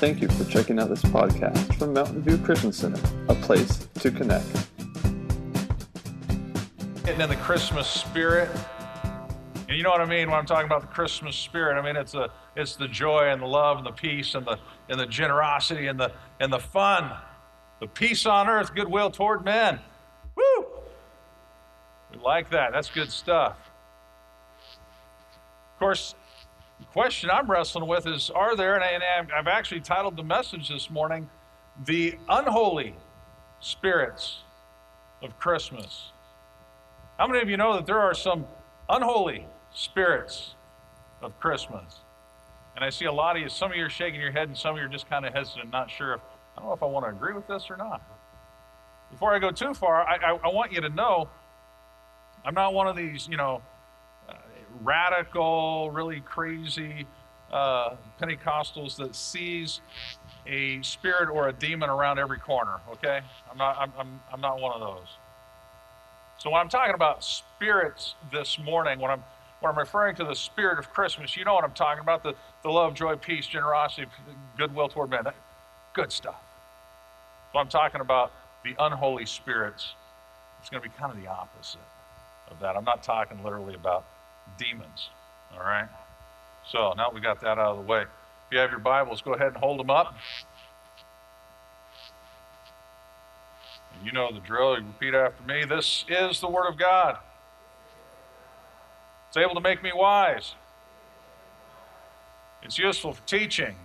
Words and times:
Thank 0.00 0.22
you 0.22 0.28
for 0.28 0.44
checking 0.44 0.78
out 0.80 0.88
this 0.88 1.02
podcast 1.02 1.74
from 1.74 1.92
Mountain 1.92 2.22
View 2.22 2.38
Christian 2.38 2.72
Center, 2.72 2.98
a 3.28 3.34
place 3.34 3.86
to 3.96 4.10
connect. 4.10 4.46
Getting 7.04 7.20
in 7.20 7.28
the 7.28 7.36
Christmas 7.36 7.86
spirit. 7.86 8.48
And 9.68 9.76
you 9.76 9.82
know 9.82 9.90
what 9.90 10.00
I 10.00 10.06
mean 10.06 10.30
when 10.30 10.38
I'm 10.38 10.46
talking 10.46 10.64
about 10.64 10.80
the 10.80 10.86
Christmas 10.86 11.36
spirit. 11.36 11.78
I 11.78 11.82
mean 11.82 11.96
it's 11.96 12.14
a 12.14 12.30
it's 12.56 12.76
the 12.76 12.88
joy 12.88 13.28
and 13.28 13.42
the 13.42 13.46
love 13.46 13.76
and 13.76 13.86
the 13.86 13.92
peace 13.92 14.34
and 14.34 14.46
the 14.46 14.58
and 14.88 14.98
the 14.98 15.04
generosity 15.04 15.88
and 15.88 16.00
the 16.00 16.10
and 16.40 16.50
the 16.50 16.58
fun. 16.58 17.12
The 17.80 17.86
peace 17.86 18.24
on 18.24 18.48
earth, 18.48 18.74
goodwill 18.74 19.10
toward 19.10 19.44
men. 19.44 19.80
Woo! 20.34 20.66
We 22.10 22.18
like 22.24 22.48
that. 22.52 22.72
That's 22.72 22.88
good 22.88 23.12
stuff. 23.12 23.58
Of 25.74 25.78
course, 25.78 26.12
the 26.12 26.19
question 26.86 27.30
I'm 27.30 27.50
wrestling 27.50 27.86
with 27.86 28.06
is 28.06 28.30
Are 28.30 28.56
there, 28.56 28.80
and 28.80 29.02
I've 29.32 29.46
actually 29.46 29.80
titled 29.80 30.16
the 30.16 30.22
message 30.22 30.68
this 30.68 30.90
morning, 30.90 31.28
The 31.84 32.16
Unholy 32.28 32.94
Spirits 33.60 34.40
of 35.22 35.38
Christmas. 35.38 36.10
How 37.18 37.26
many 37.26 37.40
of 37.40 37.50
you 37.50 37.56
know 37.56 37.74
that 37.74 37.86
there 37.86 38.00
are 38.00 38.14
some 38.14 38.46
unholy 38.88 39.46
spirits 39.74 40.54
of 41.20 41.38
Christmas? 41.38 42.00
And 42.74 42.84
I 42.84 42.90
see 42.90 43.04
a 43.04 43.12
lot 43.12 43.36
of 43.36 43.42
you, 43.42 43.48
some 43.48 43.70
of 43.70 43.76
you 43.76 43.84
are 43.84 43.90
shaking 43.90 44.20
your 44.20 44.32
head, 44.32 44.48
and 44.48 44.56
some 44.56 44.74
of 44.74 44.78
you 44.78 44.86
are 44.86 44.88
just 44.88 45.08
kind 45.08 45.26
of 45.26 45.34
hesitant, 45.34 45.70
not 45.70 45.90
sure 45.90 46.14
if, 46.14 46.20
I 46.56 46.60
don't 46.60 46.70
know 46.70 46.74
if 46.74 46.82
I 46.82 46.86
want 46.86 47.04
to 47.04 47.10
agree 47.10 47.34
with 47.34 47.46
this 47.46 47.68
or 47.68 47.76
not. 47.76 48.00
Before 49.10 49.34
I 49.34 49.38
go 49.38 49.50
too 49.50 49.74
far, 49.74 50.06
I, 50.06 50.16
I, 50.16 50.38
I 50.44 50.48
want 50.48 50.72
you 50.72 50.80
to 50.80 50.88
know 50.88 51.28
I'm 52.44 52.54
not 52.54 52.72
one 52.72 52.86
of 52.86 52.96
these, 52.96 53.28
you 53.28 53.36
know, 53.36 53.60
radical, 54.82 55.90
really 55.90 56.20
crazy 56.20 57.06
uh, 57.52 57.96
Pentecostals 58.20 58.96
that 58.96 59.14
sees 59.14 59.80
a 60.46 60.80
spirit 60.82 61.28
or 61.28 61.48
a 61.48 61.52
demon 61.52 61.90
around 61.90 62.18
every 62.18 62.38
corner. 62.38 62.78
Okay, 62.92 63.20
I'm 63.50 63.58
not. 63.58 63.76
I'm, 63.78 63.92
I'm, 63.98 64.20
I'm 64.32 64.40
not 64.40 64.60
one 64.60 64.72
of 64.72 64.80
those. 64.80 65.08
So 66.38 66.50
when 66.50 66.60
I'm 66.60 66.68
talking 66.68 66.94
about 66.94 67.22
spirits 67.22 68.14
this 68.32 68.58
morning, 68.58 68.98
when 68.98 69.10
I'm 69.10 69.22
when 69.60 69.72
I'm 69.72 69.78
referring 69.78 70.16
to 70.16 70.24
the 70.24 70.34
spirit 70.34 70.78
of 70.78 70.90
Christmas, 70.90 71.36
you 71.36 71.44
know 71.44 71.54
what 71.54 71.64
I'm 71.64 71.72
talking 71.72 72.00
about 72.00 72.22
the, 72.22 72.34
the 72.62 72.70
love, 72.70 72.94
joy, 72.94 73.16
peace, 73.16 73.46
generosity, 73.46 74.06
goodwill 74.56 74.88
toward 74.88 75.10
men. 75.10 75.24
Good 75.92 76.10
stuff. 76.10 76.40
So 77.52 77.58
I'm 77.58 77.68
talking 77.68 78.00
about 78.00 78.32
the 78.64 78.74
unholy 78.78 79.26
spirits. 79.26 79.94
It's 80.60 80.70
going 80.70 80.82
to 80.82 80.88
be 80.88 80.94
kind 80.96 81.12
of 81.12 81.22
the 81.22 81.28
opposite 81.28 81.80
of 82.50 82.58
that. 82.60 82.76
I'm 82.76 82.84
not 82.84 83.02
talking 83.02 83.42
literally 83.44 83.74
about 83.74 84.06
demons. 84.58 85.08
All 85.52 85.60
right? 85.60 85.88
So 86.70 86.92
now 86.96 87.10
we 87.12 87.20
got 87.20 87.40
that 87.40 87.58
out 87.58 87.58
of 87.58 87.76
the 87.78 87.82
way. 87.82 88.02
If 88.02 88.52
you 88.52 88.58
have 88.58 88.70
your 88.70 88.80
Bibles, 88.80 89.22
go 89.22 89.34
ahead 89.34 89.48
and 89.48 89.56
hold 89.56 89.80
them 89.80 89.90
up. 89.90 90.14
You 94.04 94.12
know 94.12 94.32
the 94.32 94.40
drill. 94.40 94.78
You 94.78 94.86
repeat 94.86 95.14
after 95.14 95.42
me. 95.42 95.64
This 95.64 96.04
is 96.08 96.40
the 96.40 96.48
Word 96.48 96.68
of 96.68 96.78
God. 96.78 97.18
It's 99.28 99.36
able 99.36 99.54
to 99.54 99.60
make 99.60 99.82
me 99.82 99.92
wise. 99.94 100.54
It's 102.62 102.78
useful 102.78 103.12
for 103.12 103.26
teaching, 103.26 103.76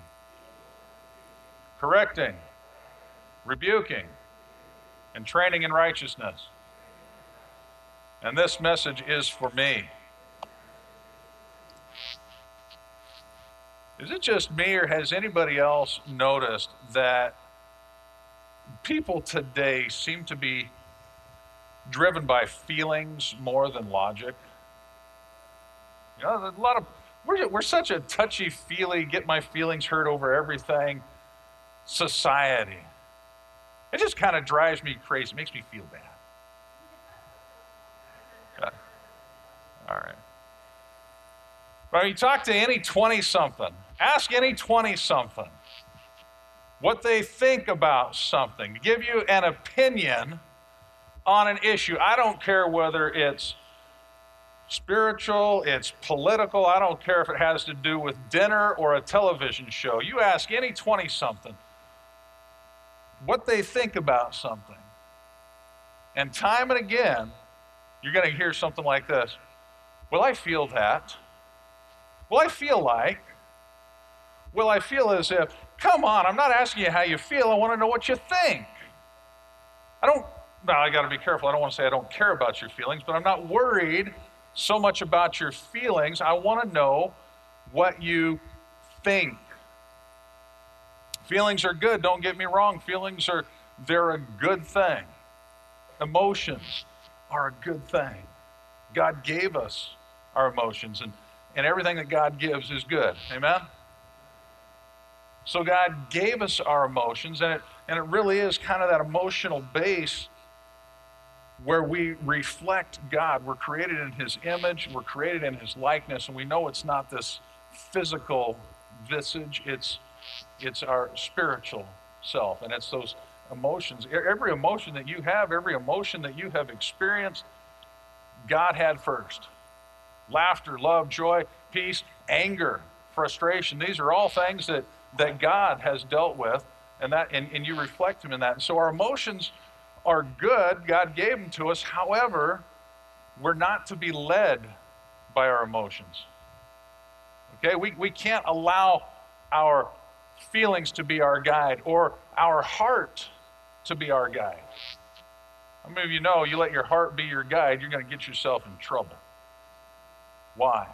correcting, 1.79 2.35
rebuking, 3.45 4.05
and 5.13 5.25
training 5.25 5.63
in 5.63 5.71
righteousness. 5.71 6.47
And 8.21 8.37
this 8.37 8.59
message 8.59 9.03
is 9.07 9.27
for 9.27 9.49
me. 9.51 9.85
Is 13.99 14.11
it 14.11 14.21
just 14.21 14.51
me, 14.51 14.75
or 14.75 14.87
has 14.87 15.13
anybody 15.13 15.57
else 15.57 15.99
noticed 16.07 16.69
that 16.93 17.35
people 18.83 19.21
today 19.21 19.87
seem 19.89 20.25
to 20.25 20.35
be 20.35 20.69
driven 21.89 22.25
by 22.25 22.45
feelings 22.45 23.35
more 23.39 23.69
than 23.69 23.89
logic? 23.89 24.35
You 26.17 26.25
know, 26.25 26.53
a 26.57 26.61
lot 26.61 26.77
of 26.77 26.85
we're, 27.25 27.47
we're 27.47 27.61
such 27.61 27.89
a 27.89 27.99
touchy 28.01 28.49
feely, 28.49 29.05
get 29.05 29.25
my 29.25 29.39
feelings 29.39 29.85
hurt 29.85 30.07
over 30.07 30.33
everything 30.33 31.01
society. 31.85 32.79
It 33.93 33.99
just 33.99 34.17
kind 34.17 34.35
of 34.35 34.45
drives 34.45 34.83
me 34.83 34.97
crazy. 35.05 35.31
It 35.31 35.35
makes 35.35 35.53
me 35.53 35.63
feel 35.71 35.83
bad. 35.91 36.01
All 39.89 39.97
right. 39.97 40.15
Well, 41.91 42.07
you 42.07 42.13
talk 42.13 42.43
to 42.45 42.53
any 42.53 42.79
20 42.79 43.21
something, 43.21 43.73
ask 43.99 44.33
any 44.33 44.53
20 44.53 44.95
something 44.95 45.49
what 46.81 47.01
they 47.01 47.21
think 47.21 47.67
about 47.67 48.15
something, 48.15 48.77
give 48.81 49.03
you 49.03 49.21
an 49.29 49.43
opinion 49.43 50.39
on 51.25 51.47
an 51.47 51.57
issue. 51.63 51.97
I 51.99 52.15
don't 52.15 52.41
care 52.41 52.67
whether 52.67 53.09
it's 53.09 53.55
spiritual, 54.67 55.63
it's 55.65 55.93
political, 56.01 56.65
I 56.65 56.79
don't 56.79 57.01
care 57.03 57.21
if 57.21 57.29
it 57.29 57.37
has 57.37 57.63
to 57.65 57.73
do 57.73 57.97
with 57.97 58.17
dinner 58.29 58.73
or 58.73 58.95
a 58.95 59.01
television 59.01 59.69
show. 59.69 60.01
You 60.01 60.19
ask 60.19 60.51
any 60.51 60.71
20 60.71 61.07
something 61.07 61.55
what 63.25 63.45
they 63.45 63.61
think 63.61 63.95
about 63.95 64.35
something. 64.35 64.75
And 66.15 66.33
time 66.33 66.71
and 66.71 66.79
again, 66.79 67.31
you're 68.03 68.13
going 68.13 68.29
to 68.29 68.35
hear 68.35 68.53
something 68.53 68.85
like 68.85 69.07
this 69.07 69.35
Well, 70.11 70.21
I 70.21 70.33
feel 70.33 70.67
that. 70.67 71.15
Well, 72.29 72.41
I 72.41 72.47
feel 72.47 72.81
like. 72.83 73.19
Well, 74.55 74.69
I 74.69 74.79
feel 74.79 75.11
as 75.11 75.31
if. 75.31 75.53
Come 75.77 76.05
on, 76.05 76.25
I'm 76.25 76.37
not 76.37 76.49
asking 76.49 76.85
you 76.85 76.91
how 76.91 77.01
you 77.01 77.17
feel. 77.17 77.49
I 77.49 77.55
want 77.55 77.73
to 77.73 77.77
know 77.77 77.87
what 77.87 78.07
you 78.07 78.15
think. 78.15 78.65
I 80.01 80.07
don't, 80.07 80.25
now 80.65 80.79
I 80.79 80.89
got 80.89 81.01
to 81.01 81.09
be 81.09 81.17
careful. 81.17 81.49
I 81.49 81.51
don't 81.51 81.59
want 81.59 81.73
to 81.73 81.75
say 81.75 81.85
I 81.85 81.89
don't 81.89 82.09
care 82.09 82.31
about 82.31 82.61
your 82.61 82.69
feelings, 82.69 83.03
but 83.05 83.13
I'm 83.13 83.23
not 83.23 83.47
worried 83.47 84.13
so 84.53 84.79
much 84.79 85.01
about 85.01 85.41
your 85.41 85.51
feelings. 85.51 86.21
I 86.21 86.31
want 86.31 86.63
to 86.63 86.73
know 86.73 87.13
what 87.73 88.01
you 88.01 88.39
think. 89.03 89.35
Feelings 91.27 91.65
are 91.65 91.73
good, 91.73 92.01
don't 92.01 92.21
get 92.21 92.37
me 92.37 92.45
wrong. 92.45 92.79
Feelings 92.79 93.27
are, 93.27 93.43
they're 93.85 94.11
a 94.11 94.19
good 94.19 94.65
thing. 94.65 95.03
Emotions 95.99 96.85
are 97.29 97.47
a 97.47 97.51
good 97.65 97.85
thing. 97.87 98.15
God 98.93 99.23
gave 99.23 99.55
us 99.57 99.89
our 100.35 100.47
emotions, 100.47 101.01
and, 101.01 101.11
and 101.55 101.65
everything 101.65 101.97
that 101.97 102.09
God 102.09 102.39
gives 102.39 102.71
is 102.71 102.83
good. 102.83 103.15
Amen? 103.33 103.61
So 105.45 105.63
God 105.63 106.09
gave 106.09 106.41
us 106.41 106.59
our 106.59 106.85
emotions, 106.85 107.41
and 107.41 107.53
it, 107.53 107.61
and 107.87 107.97
it 107.97 108.03
really 108.03 108.39
is 108.39 108.57
kind 108.57 108.81
of 108.81 108.89
that 108.89 109.01
emotional 109.01 109.63
base 109.73 110.27
where 111.63 111.83
we 111.83 112.13
reflect 112.25 112.99
God. 113.11 113.45
We're 113.45 113.55
created 113.55 113.99
in 113.99 114.11
His 114.13 114.37
image, 114.43 114.89
we're 114.91 115.01
created 115.01 115.43
in 115.43 115.55
His 115.55 115.77
likeness, 115.77 116.27
and 116.27 116.35
we 116.35 116.45
know 116.45 116.67
it's 116.67 116.83
not 116.83 117.09
this 117.09 117.39
physical 117.93 118.57
visage, 119.09 119.61
it's, 119.65 119.99
it's 120.59 120.83
our 120.83 121.09
spiritual 121.15 121.85
self, 122.23 122.61
and 122.61 122.73
it's 122.73 122.89
those 122.89 123.15
emotions. 123.51 124.07
Every 124.11 124.51
emotion 124.51 124.95
that 124.95 125.07
you 125.07 125.21
have, 125.21 125.51
every 125.51 125.75
emotion 125.75 126.21
that 126.23 126.37
you 126.37 126.49
have 126.49 126.69
experienced, 126.69 127.43
God 128.47 128.75
had 128.75 128.99
first. 128.99 129.47
Laughter, 130.31 130.79
love, 130.79 131.09
joy, 131.09 131.43
peace, 131.71 132.03
anger, 132.27 132.81
frustration. 133.13 133.79
These 133.79 133.99
are 133.99 134.11
all 134.11 134.29
things 134.29 134.67
that, 134.67 134.83
that 135.17 135.39
God 135.39 135.79
has 135.81 136.03
dealt 136.03 136.37
with, 136.37 136.65
and, 137.01 137.11
that, 137.13 137.29
and, 137.31 137.49
and 137.53 137.65
you 137.65 137.79
reflect 137.79 138.23
Him 138.23 138.31
in 138.31 138.39
that. 138.41 138.61
So 138.61 138.77
our 138.77 138.89
emotions 138.89 139.51
are 140.05 140.25
good. 140.37 140.85
God 140.87 141.15
gave 141.15 141.31
them 141.31 141.49
to 141.51 141.69
us. 141.69 141.81
However, 141.81 142.63
we're 143.41 143.53
not 143.53 143.87
to 143.87 143.95
be 143.95 144.11
led 144.11 144.61
by 145.33 145.47
our 145.47 145.63
emotions. 145.63 146.25
Okay? 147.57 147.75
We, 147.75 147.93
we 147.97 148.09
can't 148.09 148.45
allow 148.47 149.03
our 149.51 149.89
feelings 150.51 150.91
to 150.93 151.03
be 151.03 151.21
our 151.21 151.41
guide 151.41 151.81
or 151.85 152.13
our 152.37 152.61
heart 152.61 153.27
to 153.85 153.95
be 153.95 154.11
our 154.11 154.29
guide. 154.29 154.63
How 155.83 155.89
many 155.89 156.05
of 156.05 156.11
you 156.11 156.19
know 156.19 156.43
you 156.43 156.57
let 156.57 156.71
your 156.71 156.83
heart 156.83 157.15
be 157.15 157.23
your 157.23 157.43
guide, 157.43 157.81
you're 157.81 157.89
going 157.89 158.03
to 158.03 158.09
get 158.09 158.27
yourself 158.27 158.65
in 158.65 158.77
trouble? 158.77 159.15
Why? 160.55 160.87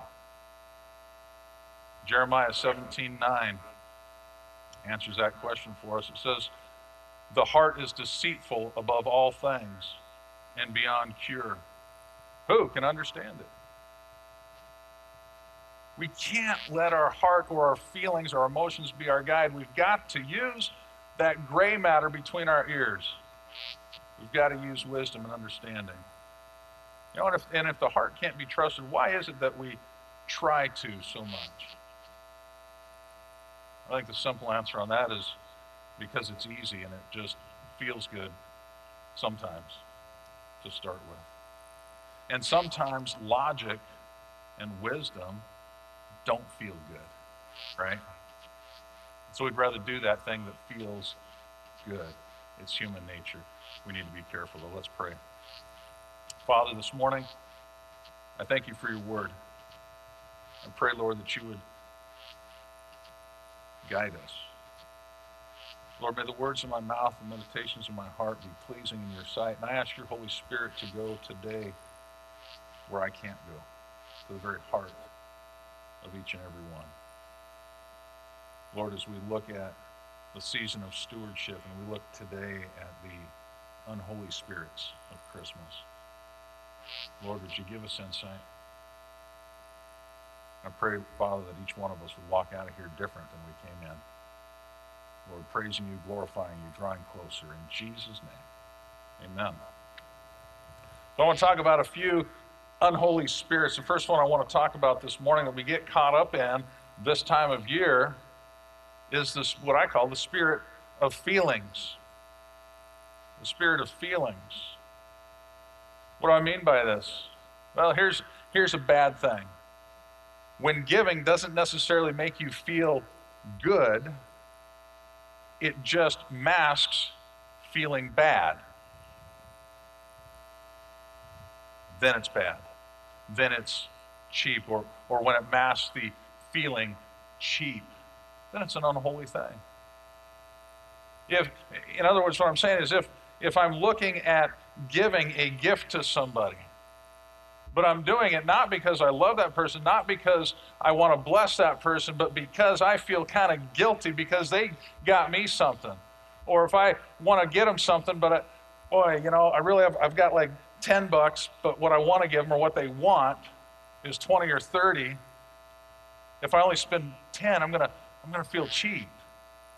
Jeremiah 2.05 2.53
17 2.53 3.17
9 3.19 3.59
answers 4.89 5.17
that 5.17 5.39
question 5.41 5.75
for 5.83 5.97
us. 5.97 6.09
It 6.09 6.17
says, 6.17 6.49
The 7.35 7.45
heart 7.45 7.79
is 7.79 7.91
deceitful 7.91 8.73
above 8.75 9.07
all 9.07 9.31
things 9.31 9.93
and 10.57 10.73
beyond 10.73 11.13
cure. 11.25 11.57
Who 12.47 12.67
can 12.69 12.83
understand 12.83 13.39
it? 13.39 13.47
We 15.97 16.07
can't 16.07 16.59
let 16.69 16.93
our 16.93 17.09
heart 17.09 17.47
or 17.49 17.67
our 17.67 17.75
feelings 17.75 18.33
or 18.33 18.45
emotions 18.45 18.91
be 18.91 19.09
our 19.09 19.21
guide. 19.21 19.53
We've 19.53 19.75
got 19.75 20.09
to 20.09 20.19
use 20.19 20.71
that 21.19 21.47
gray 21.47 21.77
matter 21.77 22.09
between 22.09 22.47
our 22.47 22.67
ears. 22.67 23.07
We've 24.19 24.31
got 24.31 24.49
to 24.49 24.55
use 24.55 24.85
wisdom 24.85 25.25
and 25.25 25.33
understanding. 25.33 25.95
You 27.13 27.19
know, 27.19 27.27
and 27.27 27.35
if, 27.35 27.45
and 27.53 27.67
if 27.67 27.79
the 27.79 27.89
heart 27.89 28.13
can't 28.19 28.37
be 28.37 28.45
trusted, 28.45 28.89
why 28.89 29.15
is 29.15 29.27
it 29.27 29.39
that 29.41 29.57
we 29.57 29.77
try 30.27 30.67
to 30.67 30.89
so 31.01 31.21
much? 31.21 31.75
I 33.91 33.95
think 33.97 34.07
the 34.07 34.13
simple 34.13 34.51
answer 34.53 34.79
on 34.79 34.87
that 34.89 35.11
is 35.11 35.33
because 35.99 36.29
it's 36.29 36.47
easy 36.47 36.83
and 36.83 36.93
it 36.93 37.01
just 37.11 37.35
feels 37.77 38.07
good 38.07 38.31
sometimes 39.15 39.73
to 40.63 40.71
start 40.71 40.99
with. 41.09 41.19
And 42.29 42.43
sometimes 42.43 43.17
logic 43.21 43.79
and 44.59 44.71
wisdom 44.81 45.41
don't 46.25 46.49
feel 46.51 46.75
good, 46.89 47.77
right? 47.77 47.99
So 49.33 49.43
we'd 49.43 49.57
rather 49.57 49.79
do 49.79 49.99
that 50.01 50.23
thing 50.23 50.45
that 50.45 50.77
feels 50.77 51.15
good. 51.85 52.13
It's 52.61 52.77
human 52.77 53.05
nature. 53.05 53.39
We 53.85 53.91
need 53.91 54.05
to 54.05 54.13
be 54.13 54.23
careful, 54.31 54.61
though. 54.61 54.73
Let's 54.73 54.87
pray. 54.87 55.13
Father, 56.47 56.75
this 56.75 56.93
morning, 56.93 57.25
I 58.39 58.45
thank 58.45 58.67
you 58.67 58.73
for 58.73 58.89
your 58.89 58.99
word. 58.99 59.31
I 60.65 60.69
pray, 60.77 60.91
Lord, 60.95 61.19
that 61.19 61.35
you 61.35 61.47
would 61.47 61.59
guide 63.89 64.13
us. 64.23 64.33
Lord, 66.01 66.17
may 66.17 66.25
the 66.25 66.31
words 66.31 66.63
of 66.63 66.69
my 66.69 66.79
mouth 66.79 67.15
and 67.21 67.29
meditations 67.29 67.87
of 67.87 67.93
my 67.95 68.07
heart 68.07 68.41
be 68.41 68.47
pleasing 68.65 68.99
in 69.07 69.15
your 69.15 69.25
sight. 69.25 69.57
And 69.61 69.69
I 69.69 69.73
ask 69.73 69.95
your 69.95 70.07
Holy 70.07 70.29
Spirit 70.29 70.71
to 70.79 70.87
go 70.97 71.17
today 71.27 71.73
where 72.89 73.01
I 73.01 73.09
can't 73.09 73.37
go, 73.47 73.61
to 74.27 74.33
the 74.33 74.39
very 74.39 74.59
heart 74.71 74.91
of 76.03 76.09
each 76.19 76.33
and 76.33 76.41
every 76.41 76.73
one. 76.73 76.85
Lord, 78.75 78.93
as 78.93 79.07
we 79.07 79.15
look 79.29 79.49
at 79.49 79.73
the 80.33 80.41
season 80.41 80.81
of 80.83 80.95
stewardship 80.95 81.59
and 81.63 81.85
we 81.87 81.93
look 81.93 82.03
today 82.13 82.65
at 82.79 82.91
the 83.03 83.91
unholy 83.91 84.31
spirits 84.31 84.91
of 85.11 85.17
Christmas, 85.31 85.83
Lord, 87.23 87.41
would 87.41 87.57
you 87.57 87.65
give 87.69 87.83
us 87.83 87.99
insight? 88.03 88.41
I 90.63 90.69
pray, 90.69 90.97
Father, 91.17 91.43
that 91.43 91.55
each 91.63 91.75
one 91.75 91.91
of 91.91 92.01
us 92.03 92.11
would 92.15 92.29
walk 92.29 92.53
out 92.55 92.67
of 92.69 92.75
here 92.75 92.89
different 92.97 93.27
than 93.31 93.39
we 93.47 93.53
came 93.67 93.91
in. 93.91 93.97
Lord, 95.31 95.43
praising 95.51 95.87
you, 95.87 95.99
glorifying 96.05 96.57
you, 96.57 96.77
drawing 96.77 96.99
closer. 97.13 97.45
In 97.47 97.59
Jesus' 97.71 98.21
name, 98.21 99.31
amen. 99.31 99.53
So 101.15 101.23
I 101.23 101.25
want 101.25 101.39
to 101.39 101.45
talk 101.45 101.59
about 101.59 101.79
a 101.79 101.83
few 101.83 102.25
unholy 102.81 103.27
spirits. 103.27 103.75
The 103.75 103.83
first 103.83 104.09
one 104.09 104.19
I 104.19 104.23
want 104.23 104.47
to 104.47 104.51
talk 104.51 104.75
about 104.75 105.01
this 105.01 105.19
morning 105.19 105.45
that 105.45 105.55
we 105.55 105.63
get 105.63 105.85
caught 105.85 106.15
up 106.15 106.35
in 106.35 106.63
this 107.03 107.21
time 107.21 107.51
of 107.51 107.67
year 107.67 108.15
is 109.11 109.33
this 109.33 109.55
what 109.61 109.75
I 109.75 109.87
call 109.87 110.07
the 110.07 110.15
spirit 110.15 110.61
of 110.99 111.13
feelings. 111.13 111.95
The 113.39 113.45
spirit 113.45 113.81
of 113.81 113.89
feelings. 113.89 114.37
What 116.19 116.29
do 116.29 116.33
I 116.33 116.41
mean 116.41 116.63
by 116.63 116.85
this? 116.85 117.27
Well, 117.75 117.93
here's 117.93 118.21
here's 118.53 118.73
a 118.73 118.77
bad 118.77 119.17
thing. 119.17 119.45
When 120.61 120.83
giving 120.83 121.23
doesn't 121.23 121.53
necessarily 121.53 122.13
make 122.13 122.39
you 122.39 122.49
feel 122.49 123.03
good, 123.61 124.13
it 125.59 125.75
just 125.83 126.19
masks 126.29 127.09
feeling 127.73 128.11
bad. 128.15 128.57
Then 131.99 132.15
it's 132.15 132.27
bad. 132.27 132.57
Then 133.35 133.51
it's 133.51 133.87
cheap, 134.31 134.63
or, 134.69 134.85
or 135.09 135.23
when 135.23 135.35
it 135.35 135.43
masks 135.51 135.89
the 135.93 136.11
feeling 136.53 136.95
cheap 137.39 137.83
then 138.51 138.61
it's 138.61 138.75
an 138.75 138.83
unholy 138.83 139.25
thing. 139.25 139.61
If, 141.29 141.49
in 141.97 142.05
other 142.05 142.21
words, 142.21 142.39
what 142.39 142.49
I'm 142.49 142.57
saying 142.57 142.83
is 142.83 142.91
if, 142.91 143.07
if 143.39 143.55
I'm 143.55 143.75
looking 143.75 144.17
at 144.19 144.51
giving 144.89 145.33
a 145.37 145.49
gift 145.49 145.91
to 145.91 146.03
somebody, 146.03 146.57
but 147.73 147.85
I'm 147.85 148.03
doing 148.03 148.33
it 148.33 148.45
not 148.45 148.69
because 148.69 149.01
I 149.01 149.09
love 149.09 149.37
that 149.37 149.55
person, 149.55 149.83
not 149.83 150.07
because 150.07 150.55
I 150.79 150.91
want 150.91 151.13
to 151.13 151.17
bless 151.17 151.57
that 151.57 151.79
person, 151.79 152.15
but 152.17 152.33
because 152.33 152.81
I 152.81 152.97
feel 152.97 153.25
kind 153.25 153.51
of 153.51 153.73
guilty 153.73 154.11
because 154.11 154.49
they 154.49 154.71
got 155.05 155.31
me 155.31 155.47
something. 155.47 155.93
Or 156.45 156.65
if 156.65 156.73
I 156.73 156.95
want 157.23 157.41
to 157.43 157.47
get 157.47 157.65
them 157.65 157.77
something, 157.77 158.19
but 158.19 158.33
I, 158.33 158.41
boy, 158.89 159.21
you 159.23 159.31
know, 159.31 159.47
I 159.47 159.59
really 159.59 159.83
have, 159.83 159.95
I've 160.01 160.15
got 160.15 160.33
like 160.33 160.51
10 160.81 161.07
bucks, 161.07 161.49
but 161.63 161.79
what 161.79 161.91
I 161.91 161.97
want 161.97 162.23
to 162.23 162.27
give 162.27 162.43
them 162.43 162.51
or 162.51 162.59
what 162.59 162.75
they 162.75 162.87
want 162.87 163.37
is 164.03 164.17
20 164.17 164.51
or 164.51 164.59
30. 164.59 165.15
If 166.41 166.53
I 166.53 166.61
only 166.61 166.75
spend 166.75 167.13
10, 167.33 167.61
I'm 167.61 167.69
going 167.69 167.81
to 167.81 167.91
I'm 168.23 168.31
going 168.31 168.43
to 168.43 168.49
feel 168.49 168.67
cheap. 168.67 169.07